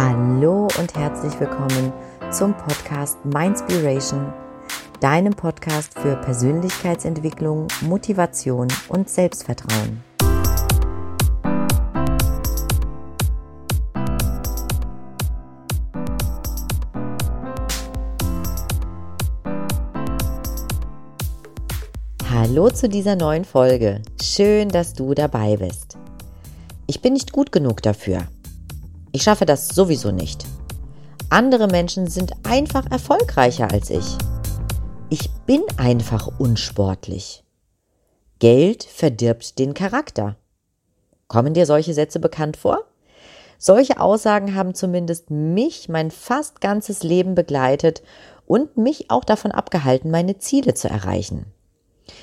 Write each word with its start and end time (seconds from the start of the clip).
Hallo 0.00 0.68
und 0.78 0.94
herzlich 0.94 1.40
willkommen 1.40 1.92
zum 2.30 2.56
Podcast 2.56 3.18
Mindspiration, 3.24 4.32
deinem 5.00 5.32
Podcast 5.32 5.98
für 5.98 6.14
Persönlichkeitsentwicklung, 6.14 7.66
Motivation 7.80 8.68
und 8.90 9.10
Selbstvertrauen. 9.10 10.04
Hallo 22.30 22.70
zu 22.70 22.88
dieser 22.88 23.16
neuen 23.16 23.44
Folge. 23.44 24.02
Schön, 24.22 24.68
dass 24.68 24.92
du 24.92 25.14
dabei 25.14 25.56
bist. 25.56 25.98
Ich 26.86 27.02
bin 27.02 27.14
nicht 27.14 27.32
gut 27.32 27.50
genug 27.50 27.82
dafür. 27.82 28.28
Ich 29.12 29.22
schaffe 29.22 29.46
das 29.46 29.68
sowieso 29.68 30.10
nicht. 30.10 30.44
Andere 31.30 31.68
Menschen 31.68 32.06
sind 32.08 32.32
einfach 32.44 32.90
erfolgreicher 32.90 33.70
als 33.70 33.90
ich. 33.90 34.16
Ich 35.10 35.30
bin 35.46 35.62
einfach 35.76 36.28
unsportlich. 36.38 37.44
Geld 38.38 38.84
verdirbt 38.84 39.58
den 39.58 39.74
Charakter. 39.74 40.36
Kommen 41.26 41.54
dir 41.54 41.66
solche 41.66 41.94
Sätze 41.94 42.20
bekannt 42.20 42.56
vor? 42.56 42.84
Solche 43.58 44.00
Aussagen 44.00 44.54
haben 44.54 44.74
zumindest 44.74 45.30
mich 45.30 45.88
mein 45.88 46.10
fast 46.10 46.60
ganzes 46.60 47.02
Leben 47.02 47.34
begleitet 47.34 48.02
und 48.46 48.76
mich 48.76 49.10
auch 49.10 49.24
davon 49.24 49.50
abgehalten, 49.50 50.10
meine 50.10 50.38
Ziele 50.38 50.74
zu 50.74 50.88
erreichen. 50.88 51.46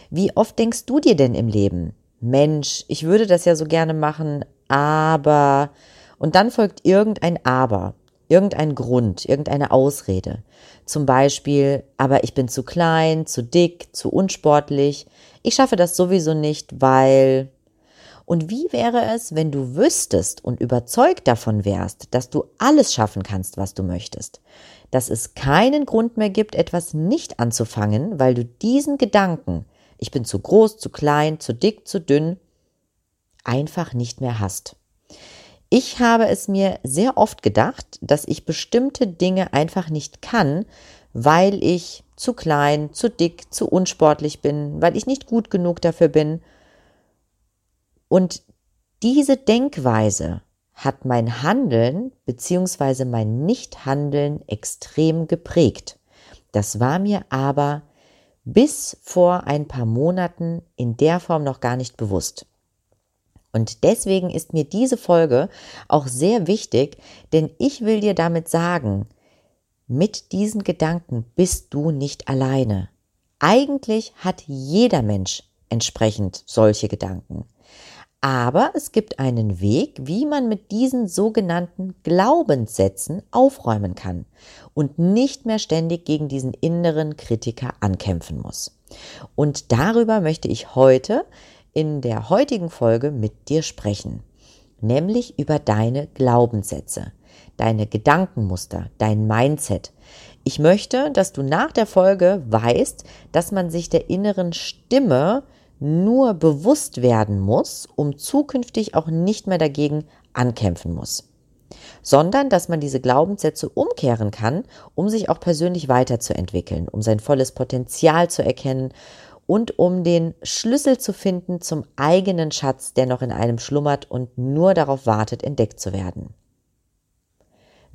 Wie 0.09 0.35
oft 0.35 0.57
denkst 0.57 0.85
du 0.85 0.99
dir 0.99 1.15
denn 1.15 1.35
im 1.35 1.47
Leben, 1.47 1.93
Mensch, 2.21 2.85
ich 2.87 3.03
würde 3.03 3.27
das 3.27 3.45
ja 3.45 3.55
so 3.55 3.65
gerne 3.65 3.93
machen, 3.93 4.45
aber 4.67 5.69
und 6.17 6.35
dann 6.35 6.51
folgt 6.51 6.85
irgendein 6.85 7.39
Aber, 7.45 7.93
irgendein 8.27 8.75
Grund, 8.75 9.25
irgendeine 9.25 9.71
Ausrede. 9.71 10.43
Zum 10.85 11.05
Beispiel, 11.05 11.83
aber 11.97 12.23
ich 12.23 12.33
bin 12.33 12.47
zu 12.47 12.63
klein, 12.63 13.25
zu 13.25 13.43
dick, 13.43 13.95
zu 13.95 14.09
unsportlich. 14.09 15.07
Ich 15.43 15.55
schaffe 15.55 15.75
das 15.75 15.95
sowieso 15.95 16.33
nicht, 16.33 16.81
weil. 16.81 17.51
Und 18.27 18.49
wie 18.49 18.67
wäre 18.71 19.13
es, 19.13 19.35
wenn 19.35 19.51
du 19.51 19.75
wüsstest 19.75 20.43
und 20.43 20.59
überzeugt 20.59 21.27
davon 21.27 21.63
wärst, 21.63 22.07
dass 22.15 22.31
du 22.31 22.45
alles 22.57 22.91
schaffen 22.91 23.21
kannst, 23.21 23.57
was 23.57 23.75
du 23.75 23.83
möchtest? 23.83 24.41
Dass 24.89 25.11
es 25.11 25.35
keinen 25.35 25.85
Grund 25.85 26.17
mehr 26.17 26.31
gibt, 26.31 26.55
etwas 26.55 26.95
nicht 26.95 27.39
anzufangen, 27.39 28.19
weil 28.19 28.33
du 28.33 28.43
diesen 28.43 28.97
Gedanken, 28.97 29.65
ich 29.99 30.09
bin 30.09 30.25
zu 30.25 30.39
groß, 30.39 30.77
zu 30.77 30.89
klein, 30.89 31.39
zu 31.39 31.53
dick, 31.53 31.87
zu 31.87 32.01
dünn, 32.01 32.37
einfach 33.43 33.93
nicht 33.93 34.21
mehr 34.21 34.39
hast. 34.39 34.75
Ich 35.77 35.99
habe 35.99 36.29
es 36.29 36.47
mir 36.47 36.79
sehr 36.83 37.17
oft 37.17 37.41
gedacht, 37.41 37.99
dass 37.99 38.23
ich 38.23 38.45
bestimmte 38.45 39.07
Dinge 39.07 39.51
einfach 39.51 39.89
nicht 39.89 40.21
kann, 40.21 40.65
weil 41.11 41.61
ich 41.61 42.05
zu 42.15 42.31
klein, 42.31 42.93
zu 42.93 43.09
dick, 43.09 43.53
zu 43.53 43.67
unsportlich 43.67 44.41
bin, 44.41 44.81
weil 44.81 44.95
ich 44.95 45.05
nicht 45.05 45.25
gut 45.25 45.49
genug 45.49 45.81
dafür 45.81 46.07
bin. 46.07 46.41
Und 48.07 48.43
diese 49.03 49.35
Denkweise 49.35 50.43
hat 50.73 51.03
mein 51.03 51.43
Handeln 51.43 52.13
bzw. 52.25 53.03
mein 53.03 53.45
Nichthandeln 53.45 54.47
extrem 54.47 55.27
geprägt. 55.27 55.99
Das 56.53 56.79
war 56.79 56.99
mir 56.99 57.25
aber 57.27 57.81
bis 58.45 58.95
vor 59.01 59.43
ein 59.43 59.67
paar 59.67 59.85
Monaten 59.85 60.61
in 60.77 60.95
der 60.95 61.19
Form 61.19 61.43
noch 61.43 61.59
gar 61.59 61.75
nicht 61.75 61.97
bewusst. 61.97 62.45
Und 63.55 63.85
deswegen 63.85 64.29
ist 64.29 64.51
mir 64.51 64.65
diese 64.65 64.97
Folge 64.97 65.47
auch 65.87 66.07
sehr 66.07 66.45
wichtig, 66.45 66.97
denn 67.31 67.49
ich 67.57 67.79
will 67.85 68.01
dir 68.01 68.13
damit 68.13 68.49
sagen, 68.49 69.07
mit 69.87 70.33
diesen 70.33 70.65
Gedanken 70.65 71.23
bist 71.37 71.67
du 71.69 71.91
nicht 71.91 72.27
alleine. 72.27 72.89
Eigentlich 73.39 74.11
hat 74.17 74.43
jeder 74.45 75.01
Mensch 75.03 75.43
entsprechend 75.69 76.43
solche 76.45 76.89
Gedanken. 76.89 77.45
Aber 78.19 78.71
es 78.73 78.91
gibt 78.91 79.19
einen 79.19 79.61
Weg, 79.61 79.99
wie 80.01 80.25
man 80.25 80.49
mit 80.49 80.71
diesen 80.71 81.07
sogenannten 81.07 81.95
Glaubenssätzen 82.03 83.23
aufräumen 83.31 83.95
kann 83.95 84.25
und 84.73 84.99
nicht 84.99 85.45
mehr 85.45 85.59
ständig 85.59 86.03
gegen 86.03 86.27
diesen 86.27 86.53
inneren 86.53 87.15
Kritiker 87.15 87.73
ankämpfen 87.79 88.41
muss. 88.41 88.77
Und 89.35 89.71
darüber 89.71 90.19
möchte 90.19 90.49
ich 90.49 90.75
heute 90.75 91.25
in 91.75 91.99
der 91.99 92.29
heutigen 92.29 92.69
Folge 92.69 93.11
mit 93.11 93.49
dir 93.49 93.61
sprechen, 93.61 94.23
nämlich 94.79 95.37
über 95.37 95.59
deine 95.59 96.07
Glaubenssätze, 96.07 97.11
deine 97.57 97.85
Gedankenmuster, 97.85 98.89
dein 98.97 99.27
Mindset. 99.27 99.91
Ich 100.45 100.57
möchte, 100.57 101.11
dass 101.11 101.33
du 101.33 101.43
nach 101.43 101.73
der 101.73 101.85
Folge 101.85 102.41
weißt, 102.49 103.03
dass 103.33 103.51
man 103.51 103.69
sich 103.69 103.89
der 103.89 104.09
inneren 104.09 104.53
Stimme 104.53 105.43
nur 105.81 106.33
bewusst 106.33 107.01
werden 107.01 107.41
muss, 107.41 107.89
um 107.97 108.17
zukünftig 108.17 108.95
auch 108.95 109.07
nicht 109.07 109.45
mehr 109.45 109.57
dagegen 109.57 110.05
ankämpfen 110.33 110.95
muss 110.95 111.29
sondern 112.01 112.49
dass 112.49 112.69
man 112.69 112.79
diese 112.79 112.99
Glaubenssätze 113.01 113.67
umkehren 113.67 114.31
kann, 114.31 114.63
um 114.93 115.09
sich 115.09 115.29
auch 115.29 115.39
persönlich 115.39 115.89
weiterzuentwickeln, 115.89 116.87
um 116.87 117.01
sein 117.01 117.19
volles 117.19 117.51
Potenzial 117.51 118.29
zu 118.29 118.43
erkennen 118.43 118.93
und 119.47 119.77
um 119.77 120.03
den 120.03 120.33
Schlüssel 120.41 120.97
zu 120.97 121.13
finden 121.13 121.61
zum 121.61 121.85
eigenen 121.95 122.51
Schatz, 122.51 122.93
der 122.93 123.05
noch 123.05 123.21
in 123.21 123.31
einem 123.31 123.59
schlummert 123.59 124.09
und 124.09 124.37
nur 124.37 124.73
darauf 124.73 125.05
wartet, 125.05 125.43
entdeckt 125.43 125.79
zu 125.79 125.93
werden. 125.93 126.33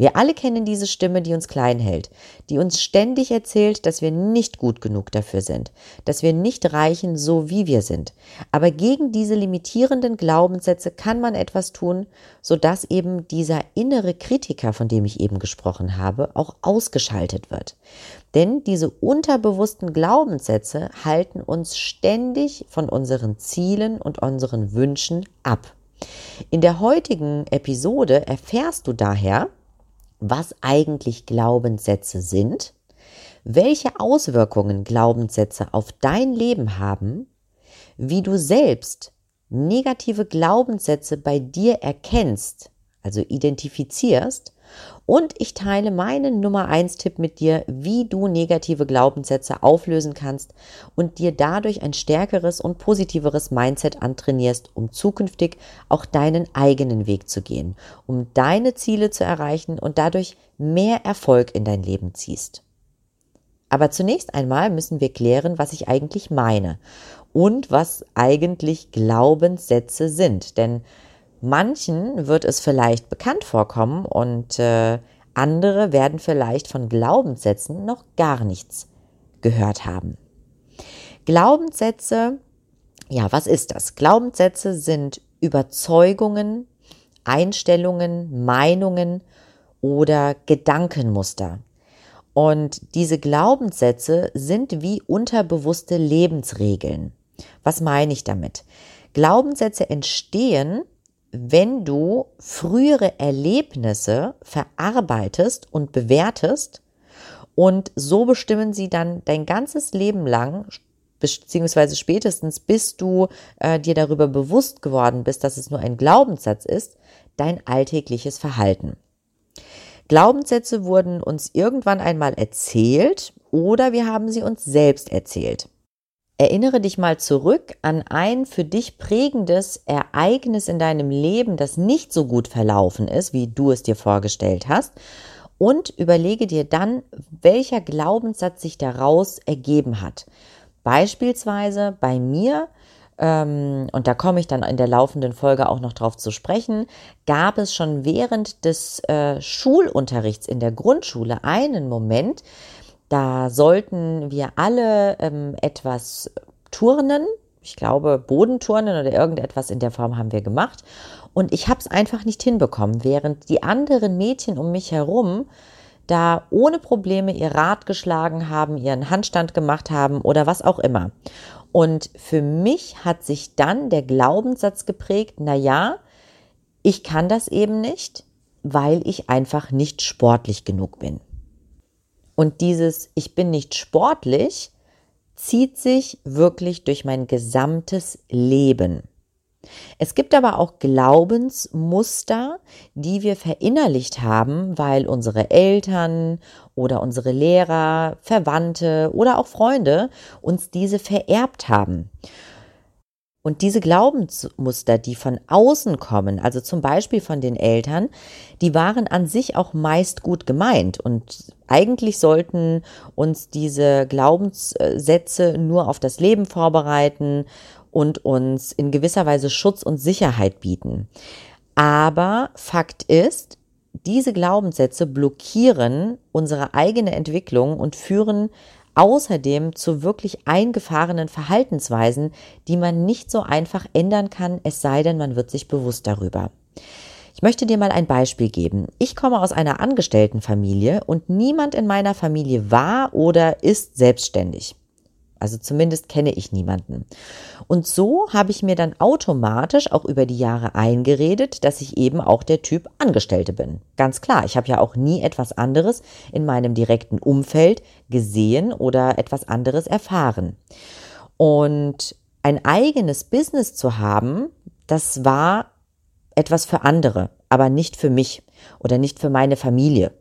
Wir 0.00 0.16
alle 0.16 0.33
kennen 0.33 0.65
diese 0.65 0.87
Stimme, 0.87 1.21
die 1.21 1.34
uns 1.34 1.47
klein 1.47 1.78
hält, 1.78 2.09
die 2.49 2.56
uns 2.56 2.81
ständig 2.81 3.31
erzählt, 3.31 3.84
dass 3.84 4.00
wir 4.00 4.11
nicht 4.11 4.56
gut 4.56 4.81
genug 4.81 5.12
dafür 5.12 5.43
sind, 5.43 5.72
dass 6.06 6.22
wir 6.22 6.33
nicht 6.33 6.72
reichen, 6.72 7.19
so 7.19 7.50
wie 7.50 7.67
wir 7.67 7.82
sind. 7.82 8.15
Aber 8.50 8.71
gegen 8.71 9.12
diese 9.12 9.34
limitierenden 9.34 10.17
Glaubenssätze 10.17 10.91
kann 10.91 11.21
man 11.21 11.34
etwas 11.34 11.72
tun, 11.72 12.06
sodass 12.41 12.84
eben 12.84 13.28
dieser 13.28 13.61
innere 13.75 14.15
Kritiker, 14.15 14.72
von 14.72 14.88
dem 14.88 15.05
ich 15.05 15.21
eben 15.21 15.38
gesprochen 15.38 15.99
habe, 15.99 16.31
auch 16.32 16.56
ausgeschaltet 16.62 17.50
wird. 17.50 17.77
Denn 18.35 18.63
diese 18.63 18.91
unterbewussten 18.91 19.93
Glaubenssätze 19.93 20.91
halten 21.05 21.41
uns 21.41 21.77
ständig 21.77 22.65
von 22.69 22.89
unseren 22.89 23.39
Zielen 23.39 24.01
und 24.01 24.23
unseren 24.23 24.73
Wünschen 24.73 25.29
ab. 25.43 25.75
In 26.51 26.61
der 26.61 26.81
heutigen 26.81 27.45
Episode 27.51 28.27
erfährst 28.27 28.87
du 28.87 28.93
daher, 28.93 29.49
was 30.21 30.55
eigentlich 30.61 31.27
Glaubenssätze 31.27 32.23
sind, 32.23 32.73
welche 33.43 33.99
Auswirkungen 33.99 34.85
Glaubenssätze 34.85 35.73
auf 35.73 35.93
dein 35.93 36.33
Leben 36.33 36.79
haben, 36.79 37.27
wie 37.97 38.23
du 38.23 38.39
selbst 38.39 39.12
negative 39.49 40.25
Glaubenssätze 40.25 41.17
bei 41.17 41.39
dir 41.39 41.83
erkennst, 41.83 42.71
also 43.03 43.21
identifizierst 43.21 44.53
und 45.06 45.34
ich 45.38 45.54
teile 45.54 45.91
meinen 45.91 46.41
Nummer 46.41 46.69
eins 46.69 46.97
Tipp 46.97 47.19
mit 47.19 47.41
dir, 47.41 47.64
wie 47.66 48.04
du 48.08 48.28
negative 48.28 48.86
Glaubenssätze 48.86 49.62
auflösen 49.62 50.14
kannst 50.14 50.54
und 50.94 51.19
dir 51.19 51.32
dadurch 51.32 51.82
ein 51.82 51.92
stärkeres 51.92 52.60
und 52.60 52.78
positiveres 52.78 53.50
Mindset 53.50 54.03
antrainierst, 54.03 54.70
um 54.75 54.92
zukünftig 54.92 55.56
auch 55.88 56.04
deinen 56.04 56.47
eigenen 56.53 57.06
Weg 57.06 57.28
zu 57.28 57.42
gehen, 57.42 57.76
um 58.06 58.28
deine 58.34 58.75
Ziele 58.75 59.10
zu 59.10 59.25
erreichen 59.25 59.78
und 59.78 59.98
dadurch 59.98 60.36
mehr 60.58 61.04
Erfolg 61.04 61.54
in 61.54 61.64
dein 61.64 61.82
Leben 61.82 62.14
ziehst. 62.14 62.62
Aber 63.69 63.91
zunächst 63.91 64.34
einmal 64.34 64.69
müssen 64.69 65.00
wir 65.00 65.12
klären, 65.12 65.58
was 65.58 65.72
ich 65.72 65.88
eigentlich 65.88 66.31
meine 66.31 66.78
und 67.32 67.70
was 67.70 68.04
eigentlich 68.14 68.91
Glaubenssätze 68.91 70.08
sind, 70.08 70.58
denn 70.58 70.82
Manchen 71.40 72.26
wird 72.26 72.44
es 72.44 72.60
vielleicht 72.60 73.08
bekannt 73.08 73.44
vorkommen 73.44 74.04
und 74.04 74.58
äh, 74.58 74.98
andere 75.34 75.92
werden 75.92 76.19
vielleicht 76.19 76.69
von 76.69 76.88
Glaubenssätzen 76.88 77.84
noch 77.84 78.04
gar 78.16 78.44
nichts 78.44 78.88
gehört 79.40 79.87
haben. 79.87 80.16
Glaubenssätze, 81.25 82.38
ja, 83.08 83.31
was 83.31 83.46
ist 83.46 83.75
das? 83.75 83.94
Glaubenssätze 83.94 84.75
sind 84.75 85.20
Überzeugungen, 85.40 86.66
Einstellungen, 87.25 88.44
Meinungen 88.44 89.22
oder 89.81 90.34
Gedankenmuster. 90.46 91.60
Und 92.32 92.94
diese 92.94 93.19
Glaubenssätze 93.19 94.31
sind 94.34 94.82
wie 94.82 95.02
unterbewusste 95.06 95.96
Lebensregeln. 95.96 97.12
Was 97.64 97.81
meine 97.81 98.12
ich 98.12 98.25
damit? 98.25 98.64
Glaubenssätze 99.12 99.90
entstehen, 99.90 100.82
wenn 101.32 101.85
du 101.85 102.27
frühere 102.38 103.19
Erlebnisse 103.19 104.35
verarbeitest 104.43 105.69
und 105.71 105.93
bewertest 105.93 106.82
und 107.55 107.93
so 107.94 108.25
bestimmen 108.25 108.73
sie 108.73 108.88
dann 108.88 109.23
dein 109.25 109.47
ganzes 109.47 109.93
Leben 109.93 110.27
lang, 110.27 110.67
beziehungsweise 111.21 111.97
spätestens 111.97 112.61
bis 112.61 112.97
du 112.97 113.29
äh, 113.59 113.79
dir 113.79 113.94
darüber 113.94 114.29
bewusst 114.29 114.82
geworden 114.82 115.25
bist, 115.25 115.44
dass 115.44 115.56
es 115.56 115.71
nur 115.71 115.81
ein 115.81 115.97
Glaubenssatz 115.97 116.65
ist, 116.65 116.97
dein 117.37 117.65
alltägliches 117.67 118.38
Verhalten. 118.38 118.97
Glaubenssätze 120.09 120.85
wurden 120.85 121.23
uns 121.23 121.50
irgendwann 121.53 122.00
einmal 122.00 122.35
erzählt 122.35 123.33
oder 123.53 123.93
wir 123.93 124.06
haben 124.06 124.31
sie 124.31 124.43
uns 124.43 124.65
selbst 124.65 125.12
erzählt. 125.12 125.69
Erinnere 126.40 126.81
dich 126.81 126.96
mal 126.96 127.19
zurück 127.19 127.76
an 127.82 128.02
ein 128.08 128.46
für 128.46 128.64
dich 128.64 128.96
prägendes 128.96 129.82
Ereignis 129.84 130.69
in 130.69 130.78
deinem 130.78 131.10
Leben, 131.10 131.58
das 131.58 131.76
nicht 131.76 132.14
so 132.14 132.25
gut 132.25 132.48
verlaufen 132.48 133.08
ist, 133.08 133.34
wie 133.34 133.48
du 133.48 133.72
es 133.72 133.82
dir 133.82 133.94
vorgestellt 133.94 134.66
hast, 134.66 134.94
und 135.58 135.90
überlege 135.90 136.46
dir 136.46 136.64
dann, 136.64 137.02
welcher 137.42 137.82
Glaubenssatz 137.82 138.62
sich 138.62 138.78
daraus 138.78 139.38
ergeben 139.40 140.00
hat. 140.00 140.25
Beispielsweise 140.82 141.98
bei 142.00 142.19
mir, 142.19 142.69
ähm, 143.19 143.88
und 143.92 144.06
da 144.06 144.14
komme 144.14 144.40
ich 144.40 144.46
dann 144.46 144.62
in 144.62 144.78
der 144.78 144.88
laufenden 144.88 145.34
Folge 145.34 145.69
auch 145.69 145.81
noch 145.81 145.92
drauf 145.92 146.16
zu 146.16 146.31
sprechen, 146.31 146.87
gab 147.26 147.58
es 147.58 147.75
schon 147.75 148.06
während 148.06 148.64
des 148.64 149.00
äh, 149.10 149.42
Schulunterrichts 149.42 150.48
in 150.48 150.58
der 150.58 150.72
Grundschule 150.72 151.44
einen 151.44 151.90
Moment, 151.90 152.42
da 153.11 153.51
sollten 153.51 154.31
wir 154.31 154.53
alle 154.57 155.19
ähm, 155.19 155.55
etwas 155.61 156.31
turnen. 156.71 157.27
Ich 157.61 157.77
glaube, 157.77 158.19
Bodenturnen 158.19 158.99
oder 158.99 159.12
irgendetwas 159.12 159.71
in 159.71 159.81
der 159.81 159.91
Form 159.91 160.17
haben 160.17 160.33
wir 160.33 160.41
gemacht. 160.41 160.83
Und 161.35 161.53
ich 161.53 161.69
habe 161.69 161.81
es 161.81 161.89
einfach 161.89 162.25
nicht 162.25 162.43
hinbekommen, 162.43 163.05
während 163.05 163.49
die 163.49 163.62
anderen 163.62 164.17
Mädchen 164.17 164.59
um 164.59 164.73
mich 164.73 164.93
herum 164.93 165.47
da 166.07 166.45
ohne 166.51 166.79
Probleme 166.79 167.33
ihr 167.33 167.55
Rad 167.55 167.87
geschlagen 167.87 168.49
haben, 168.49 168.77
ihren 168.77 169.11
Handstand 169.11 169.55
gemacht 169.55 169.91
haben 169.91 170.21
oder 170.21 170.47
was 170.47 170.62
auch 170.62 170.79
immer. 170.79 171.11
Und 171.73 172.11
für 172.17 172.43
mich 172.43 173.05
hat 173.05 173.23
sich 173.23 173.55
dann 173.55 173.91
der 173.91 174.03
Glaubenssatz 174.03 174.87
geprägt, 174.87 175.35
na 175.39 175.55
ja, 175.55 175.97
ich 176.83 177.05
kann 177.05 177.29
das 177.29 177.49
eben 177.49 177.81
nicht, 177.81 178.25
weil 178.62 179.07
ich 179.07 179.31
einfach 179.31 179.71
nicht 179.71 180.03
sportlich 180.03 180.65
genug 180.65 180.99
bin. 180.99 181.21
Und 182.40 182.62
dieses 182.62 183.10
Ich 183.14 183.34
bin 183.34 183.50
nicht 183.50 183.75
sportlich 183.75 184.70
zieht 185.37 185.76
sich 185.76 186.20
wirklich 186.25 186.84
durch 186.84 187.04
mein 187.04 187.26
gesamtes 187.26 188.19
Leben. 188.31 189.02
Es 189.98 190.14
gibt 190.14 190.34
aber 190.34 190.58
auch 190.58 190.78
Glaubensmuster, 190.78 192.60
die 192.94 193.20
wir 193.20 193.37
verinnerlicht 193.37 194.22
haben, 194.22 194.78
weil 194.78 195.06
unsere 195.06 195.50
Eltern 195.50 196.38
oder 196.75 197.02
unsere 197.02 197.32
Lehrer, 197.32 198.16
Verwandte 198.22 199.10
oder 199.12 199.37
auch 199.37 199.46
Freunde 199.46 200.08
uns 200.40 200.70
diese 200.70 200.98
vererbt 200.98 201.69
haben. 201.69 202.08
Und 203.42 203.62
diese 203.62 203.81
Glaubensmuster, 203.81 204.98
die 204.98 205.14
von 205.14 205.40
außen 205.46 205.98
kommen, 205.98 206.38
also 206.38 206.60
zum 206.60 206.82
Beispiel 206.82 207.22
von 207.22 207.40
den 207.40 207.56
Eltern, 207.56 208.10
die 208.60 208.75
waren 208.75 209.06
an 209.06 209.26
sich 209.26 209.56
auch 209.56 209.72
meist 209.72 210.22
gut 210.22 210.46
gemeint. 210.46 211.00
Und 211.00 211.54
eigentlich 211.66 212.19
sollten 212.19 212.82
uns 213.14 213.48
diese 213.48 214.06
Glaubenssätze 214.06 215.56
nur 215.56 215.88
auf 215.88 215.98
das 215.98 216.20
Leben 216.20 216.44
vorbereiten 216.44 217.46
und 217.90 218.22
uns 218.26 218.72
in 218.72 218.90
gewisser 218.90 219.25
Weise 219.25 219.48
Schutz 219.48 219.82
und 219.82 219.96
Sicherheit 219.96 220.60
bieten. 220.60 221.08
Aber 221.75 222.50
Fakt 222.54 223.04
ist, 223.04 223.56
diese 224.06 224.34
Glaubenssätze 224.34 225.06
blockieren 225.06 226.19
unsere 226.31 226.75
eigene 226.75 227.12
Entwicklung 227.12 227.81
und 227.81 227.96
führen 227.96 228.50
außerdem 228.94 229.75
zu 229.75 230.02
wirklich 230.02 230.46
eingefahrenen 230.46 231.28
Verhaltensweisen, 231.28 232.32
die 232.69 232.76
man 232.76 233.04
nicht 233.04 233.31
so 233.31 233.42
einfach 233.42 233.87
ändern 233.92 234.31
kann, 234.31 234.60
es 234.64 234.81
sei 234.81 235.02
denn, 235.02 235.19
man 235.19 235.37
wird 235.37 235.50
sich 235.50 235.69
bewusst 235.69 236.06
darüber. 236.06 236.50
Ich 237.34 237.42
möchte 237.42 237.66
dir 237.66 237.78
mal 237.78 237.90
ein 237.90 238.06
Beispiel 238.06 238.50
geben. 238.50 238.88
Ich 238.98 239.16
komme 239.16 239.40
aus 239.40 239.52
einer 239.52 239.81
Angestelltenfamilie 239.81 241.02
und 241.06 241.31
niemand 241.31 241.75
in 241.75 241.87
meiner 241.87 242.14
Familie 242.14 242.70
war 242.70 243.14
oder 243.14 243.62
ist 243.62 243.96
selbstständig. 243.96 244.75
Also 245.40 245.56
zumindest 245.56 246.08
kenne 246.08 246.32
ich 246.32 246.52
niemanden. 246.52 247.06
Und 247.66 247.87
so 247.87 248.28
habe 248.32 248.50
ich 248.50 248.62
mir 248.62 248.76
dann 248.76 248.94
automatisch 248.98 249.90
auch 249.90 250.04
über 250.04 250.26
die 250.26 250.38
Jahre 250.38 250.75
eingeredet, 250.75 251.64
dass 251.64 251.81
ich 251.81 251.96
eben 251.96 252.20
auch 252.20 252.42
der 252.42 252.62
Typ 252.62 252.88
Angestellte 252.98 253.52
bin. 253.52 253.81
Ganz 253.96 254.20
klar, 254.20 254.44
ich 254.44 254.56
habe 254.56 254.69
ja 254.69 254.78
auch 254.78 254.96
nie 254.96 255.22
etwas 255.22 255.52
anderes 255.52 256.02
in 256.32 256.44
meinem 256.44 256.75
direkten 256.75 257.19
Umfeld 257.19 257.82
gesehen 258.10 258.72
oder 258.72 259.19
etwas 259.19 259.48
anderes 259.48 259.87
erfahren. 259.87 260.56
Und 261.37 262.14
ein 262.42 262.64
eigenes 262.64 263.25
Business 263.25 263.75
zu 263.75 263.98
haben, 263.98 264.50
das 264.87 265.25
war 265.25 265.72
etwas 266.34 266.66
für 266.66 266.82
andere, 266.82 267.31
aber 267.48 267.69
nicht 267.69 267.96
für 267.96 268.10
mich 268.10 268.42
oder 268.78 268.98
nicht 268.98 269.19
für 269.19 269.31
meine 269.31 269.56
Familie. 269.56 270.12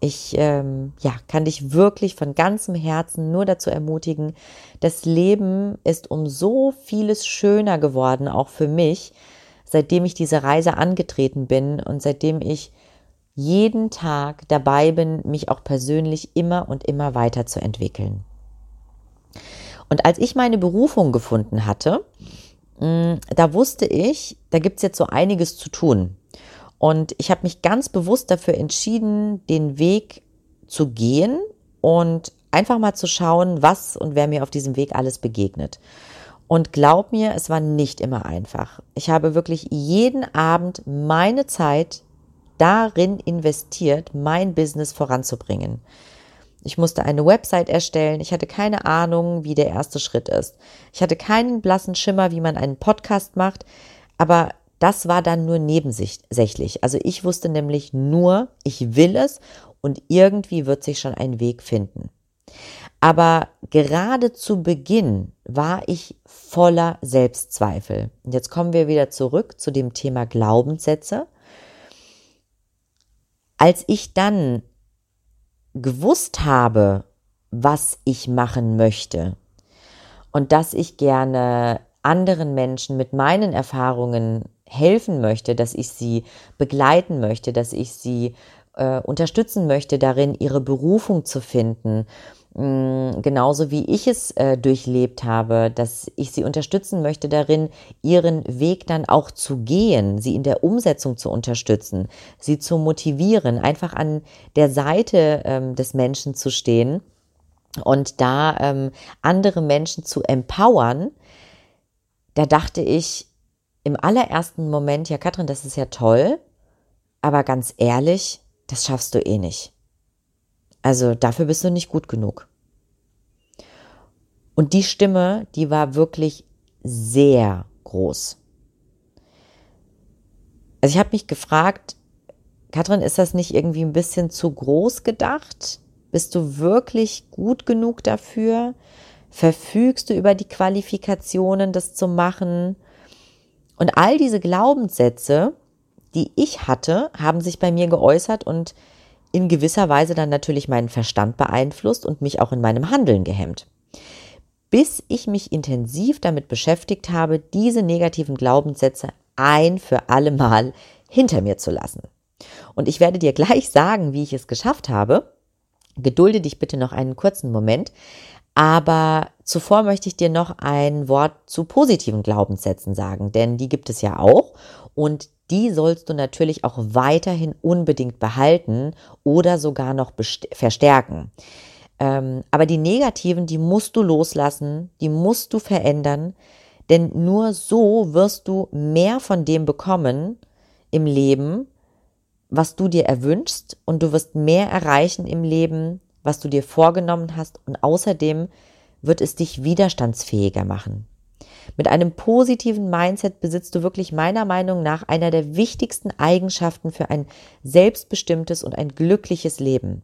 Ich 0.01 0.35
ähm, 0.39 0.93
ja, 1.01 1.13
kann 1.27 1.45
dich 1.45 1.73
wirklich 1.73 2.15
von 2.15 2.35
ganzem 2.35 2.75
Herzen 2.75 3.33
nur 3.33 3.45
dazu 3.45 3.71
ermutigen, 3.71 4.35
das 4.81 5.05
Leben 5.05 5.77
ist 5.83 6.11
um 6.11 6.27
so 6.29 6.73
vieles 6.85 7.27
schöner 7.27 7.79
geworden, 7.79 8.29
auch 8.29 8.49
für 8.49 8.69
mich, 8.69 9.13
seitdem 9.65 10.05
ich 10.05 10.15
diese 10.15 10.43
Reise 10.43 10.77
angetreten 10.77 11.47
bin 11.47 11.81
und 11.81 12.01
seitdem 12.01 12.41
ich 12.41 12.73
jeden 13.39 13.91
Tag 13.91 14.49
dabei 14.49 14.91
bin, 14.91 15.21
mich 15.25 15.49
auch 15.49 15.63
persönlich 15.63 16.31
immer 16.35 16.69
und 16.69 16.83
immer 16.83 17.15
weiterzuentwickeln. 17.15 18.25
Und 19.89 20.05
als 20.05 20.19
ich 20.19 20.35
meine 20.35 20.59
Berufung 20.59 21.13
gefunden 21.13 21.65
hatte, 21.65 22.05
mm, 22.81 23.15
da 23.37 23.53
wusste 23.53 23.87
ich, 23.87 24.37
da 24.51 24.59
gibt 24.59 24.79
es 24.79 24.83
jetzt 24.83 24.99
so 24.99 25.07
einiges 25.07 25.57
zu 25.57 25.71
tun. 25.71 26.17
Und 26.79 27.15
ich 27.19 27.31
habe 27.31 27.43
mich 27.45 27.63
ganz 27.63 27.89
bewusst 27.89 28.33
dafür 28.33 28.55
entschieden, 28.55 29.47
den 29.47 29.79
Weg 29.79 30.23
zu 30.67 30.89
gehen 30.89 31.39
und 31.81 32.33
einfach 32.51 32.81
mal 32.81 32.95
zu 32.95 33.07
schauen, 33.07 33.63
was 33.63 33.97
und 33.97 34.17
wer 34.17 34.27
mir 34.27 34.43
auf 34.43 34.51
diesem 34.51 34.75
Weg 34.75 34.97
alles 34.97 35.19
begegnet. 35.19 35.79
Und 36.49 36.73
glaub 36.73 37.13
mir, 37.13 37.35
es 37.37 37.49
war 37.49 37.61
nicht 37.61 38.01
immer 38.01 38.27
einfach. 38.27 38.81
Ich 38.97 39.11
habe 39.11 39.37
wirklich 39.37 39.69
jeden 39.71 40.25
Abend 40.35 40.83
meine 40.87 41.47
Zeit 41.47 42.03
darin 42.59 43.19
investiert, 43.21 44.15
mein 44.15 44.55
Business 44.55 44.93
voranzubringen. 44.93 45.81
Ich 46.63 46.77
musste 46.77 47.05
eine 47.05 47.25
Website 47.25 47.69
erstellen. 47.69 48.21
Ich 48.21 48.33
hatte 48.33 48.47
keine 48.47 48.85
Ahnung, 48.85 49.45
wie 49.45 49.55
der 49.55 49.69
erste 49.69 50.01
Schritt 50.01 50.29
ist. 50.29 50.57
Ich 50.93 51.01
hatte 51.03 51.17
keinen 51.17 51.61
blassen 51.61 51.95
Schimmer, 51.95 52.31
wie 52.31 52.41
man 52.41 52.57
einen 52.57 52.77
Podcast 52.77 53.37
macht. 53.37 53.65
Aber 54.19 54.51
das 54.79 55.09
war 55.09 55.23
dann 55.23 55.47
nur 55.47 55.59
nebensächlich. 55.59 56.83
Also 56.83 56.99
ich 57.03 57.25
wusste 57.25 57.49
nämlich 57.49 57.93
nur, 57.93 58.49
ich 58.65 58.97
will 58.97 59.17
es 59.17 59.41
und 59.81 60.03
irgendwie 60.09 60.67
wird 60.67 60.85
sich 60.85 60.99
schon 60.99 61.15
ein 61.15 61.41
Weg 61.41 61.63
finden. 61.63 62.11
Aber 63.01 63.49
gerade 63.71 64.33
zu 64.33 64.63
Beginn 64.63 65.33
war 65.45 65.83
ich 65.87 66.17
voller 66.27 66.99
Selbstzweifel. 67.03 68.11
Und 68.25 68.35
jetzt 68.35 68.51
kommen 68.51 68.73
wir 68.73 68.89
wieder 68.89 69.11
zurück 69.11 69.61
zu 69.61 69.71
dem 69.71 69.95
Thema 69.95 70.27
Glaubenssätze. 70.27 71.27
Als 73.59 73.85
ich 73.89 74.15
dann 74.15 74.63
gewusst 75.75 76.45
habe, 76.45 77.05
was 77.51 77.99
ich 78.05 78.29
machen 78.29 78.77
möchte 78.77 79.37
und 80.33 80.53
dass 80.53 80.75
ich 80.75 80.97
gerne 80.97 81.81
anderen 82.03 82.55
Menschen 82.55 82.97
mit 82.97 83.13
meinen 83.13 83.53
Erfahrungen 83.53 84.45
helfen 84.65 85.21
möchte, 85.21 85.55
dass 85.55 85.75
ich 85.75 85.89
sie 85.89 86.25
begleiten 86.57 87.21
möchte, 87.21 87.53
dass 87.53 87.73
ich 87.73 87.93
sie 87.93 88.35
äh, 88.75 89.01
unterstützen 89.01 89.67
möchte 89.67 89.99
darin, 89.99 90.35
ihre 90.35 90.61
Berufung 90.61 91.25
zu 91.25 91.41
finden 91.41 92.07
Mm, 92.59 93.23
genauso 93.23 93.71
wie 93.71 93.85
ich 93.85 94.09
es 94.09 94.33
äh, 94.33 94.59
durchlebt 94.59 95.23
habe, 95.23 95.71
dass 95.73 96.11
ich 96.17 96.33
sie 96.33 96.43
unterstützen 96.43 97.03
möchte 97.03 97.29
darin, 97.29 97.69
ihren 98.03 98.43
Weg 98.49 98.85
dann 98.89 99.05
auch 99.05 99.31
zu 99.31 99.59
gehen, 99.59 100.19
sie 100.19 100.35
in 100.35 100.43
der 100.43 100.65
Umsetzung 100.65 101.17
zu 101.17 101.31
unterstützen, 101.31 102.09
sie 102.37 102.59
zu 102.59 102.77
motivieren, 102.77 103.61
einfach 103.61 103.93
an 103.95 104.23
der 104.57 104.71
Seite 104.71 105.43
ähm, 105.45 105.77
des 105.77 105.95
Menschen 105.95 106.35
zu 106.35 106.51
stehen 106.51 107.01
und 107.85 108.21
da 108.21 108.57
ähm, 108.59 108.91
andere 109.23 109.63
Menschen 109.63 110.05
zu 110.05 110.25
empowern, 110.25 111.13
da 112.35 112.45
dachte 112.45 112.81
ich 112.81 113.29
im 113.85 113.97
allerersten 113.97 114.69
Moment, 114.69 115.09
ja 115.09 115.19
Katrin, 115.19 115.47
das 115.47 115.65
ist 115.65 115.77
ja 115.77 115.87
toll, 115.87 116.41
aber 117.23 117.45
ganz 117.45 117.73
ehrlich, 117.77 118.41
das 118.67 118.85
schaffst 118.85 119.15
du 119.15 119.21
eh 119.21 119.39
nicht. 119.39 119.78
Also 120.83 121.15
dafür 121.15 121.47
bist 121.47 121.65
du 121.65 121.71
nicht 121.71 121.89
gut 121.89 122.09
genug. 122.09 122.49
Und 124.55 124.73
die 124.73 124.83
Stimme, 124.83 125.47
die 125.55 125.71
war 125.71 125.95
wirklich 125.95 126.45
sehr 126.83 127.67
groß. 127.85 128.39
Also 130.81 130.95
ich 130.95 130.99
habe 130.99 131.11
mich 131.13 131.27
gefragt, 131.27 131.97
Katrin, 132.73 133.01
ist 133.01 133.19
das 133.19 133.35
nicht 133.35 133.55
irgendwie 133.55 133.83
ein 133.83 133.93
bisschen 133.93 134.31
zu 134.31 134.51
groß 134.51 135.03
gedacht? 135.05 135.81
Bist 136.11 136.35
du 136.35 136.59
wirklich 136.59 137.31
gut 137.31 137.67
genug 137.67 138.03
dafür? 138.03 138.75
Verfügst 139.31 140.11
du 140.11 140.15
über 140.15 140.35
die 140.35 140.49
Qualifikationen, 140.49 141.73
das 141.73 141.95
zu 141.95 142.09
machen? 142.09 142.77
Und 143.77 143.97
all 143.97 144.19
diese 144.19 144.41
Glaubenssätze, 144.41 145.55
die 146.15 146.33
ich 146.35 146.67
hatte, 146.67 147.11
haben 147.17 147.41
sich 147.41 147.59
bei 147.59 147.71
mir 147.71 147.87
geäußert 147.87 148.45
und 148.45 148.75
in 149.33 149.49
gewisser 149.49 149.89
Weise 149.89 150.15
dann 150.15 150.29
natürlich 150.29 150.69
meinen 150.69 150.89
Verstand 150.89 151.37
beeinflusst 151.37 152.07
und 152.07 152.23
mich 152.23 152.41
auch 152.41 152.53
in 152.53 152.61
meinem 152.61 152.91
Handeln 152.91 153.25
gehemmt 153.25 153.67
bis 154.71 155.03
ich 155.09 155.27
mich 155.27 155.53
intensiv 155.53 156.21
damit 156.21 156.49
beschäftigt 156.49 157.11
habe, 157.11 157.39
diese 157.39 157.83
negativen 157.83 158.37
Glaubenssätze 158.37 159.09
ein 159.37 159.79
für 159.79 160.09
alle 160.09 160.31
Mal 160.31 160.73
hinter 161.09 161.41
mir 161.41 161.57
zu 161.59 161.71
lassen. 161.71 162.03
Und 162.75 162.89
ich 162.89 163.01
werde 163.01 163.19
dir 163.19 163.33
gleich 163.33 163.71
sagen, 163.71 164.13
wie 164.13 164.23
ich 164.23 164.33
es 164.33 164.47
geschafft 164.47 164.89
habe. 164.89 165.33
Gedulde 165.97 166.41
dich 166.41 166.59
bitte 166.59 166.77
noch 166.77 166.93
einen 166.93 167.17
kurzen 167.17 167.51
Moment. 167.51 167.93
Aber 168.59 169.29
zuvor 169.45 169.85
möchte 169.85 170.09
ich 170.09 170.17
dir 170.17 170.31
noch 170.31 170.59
ein 170.59 171.09
Wort 171.09 171.31
zu 171.47 171.63
positiven 171.63 172.25
Glaubenssätzen 172.25 172.93
sagen, 172.93 173.31
denn 173.31 173.57
die 173.57 173.69
gibt 173.69 173.89
es 173.89 174.03
ja 174.03 174.19
auch 174.19 174.53
und 174.97 175.29
die 175.53 175.71
sollst 175.71 176.09
du 176.09 176.15
natürlich 176.15 176.65
auch 176.65 176.75
weiterhin 176.77 177.55
unbedingt 177.63 178.19
behalten 178.19 178.97
oder 179.23 179.59
sogar 179.59 179.95
noch 179.95 180.11
verstärken. 180.53 181.31
Ähm, 182.01 182.43
aber 182.51 182.67
die 182.67 182.79
negativen, 182.79 183.47
die 183.47 183.59
musst 183.59 183.95
du 183.95 184.03
loslassen, 184.03 184.91
die 185.01 185.09
musst 185.09 185.55
du 185.55 185.61
verändern, 185.61 186.35
denn 186.91 187.13
nur 187.15 187.53
so 187.53 188.13
wirst 188.13 188.49
du 188.49 188.67
mehr 188.73 189.21
von 189.21 189.45
dem 189.45 189.67
bekommen 189.67 190.37
im 190.91 191.07
Leben, 191.07 191.69
was 192.51 192.75
du 192.75 192.89
dir 192.89 193.05
erwünschst 193.05 193.77
und 193.85 194.03
du 194.03 194.11
wirst 194.11 194.35
mehr 194.35 194.69
erreichen 194.69 195.29
im 195.29 195.45
Leben, 195.45 196.01
was 196.29 196.41
du 196.41 196.49
dir 196.49 196.63
vorgenommen 196.63 197.37
hast 197.37 197.59
und 197.65 197.83
außerdem 197.83 198.49
wird 199.01 199.23
es 199.23 199.35
dich 199.35 199.65
widerstandsfähiger 199.65 200.67
machen. 200.67 201.07
Mit 201.79 201.89
einem 201.89 202.13
positiven 202.13 202.91
Mindset 202.91 203.41
besitzt 203.41 203.75
du 203.75 203.83
wirklich 203.83 204.13
meiner 204.13 204.45
Meinung 204.45 204.83
nach 204.83 205.05
einer 205.05 205.31
der 205.31 205.57
wichtigsten 205.57 206.11
Eigenschaften 206.19 206.93
für 206.93 207.09
ein 207.09 207.25
selbstbestimmtes 207.63 208.63
und 208.63 208.77
ein 208.77 208.91
glückliches 208.91 209.59
Leben. 209.59 210.03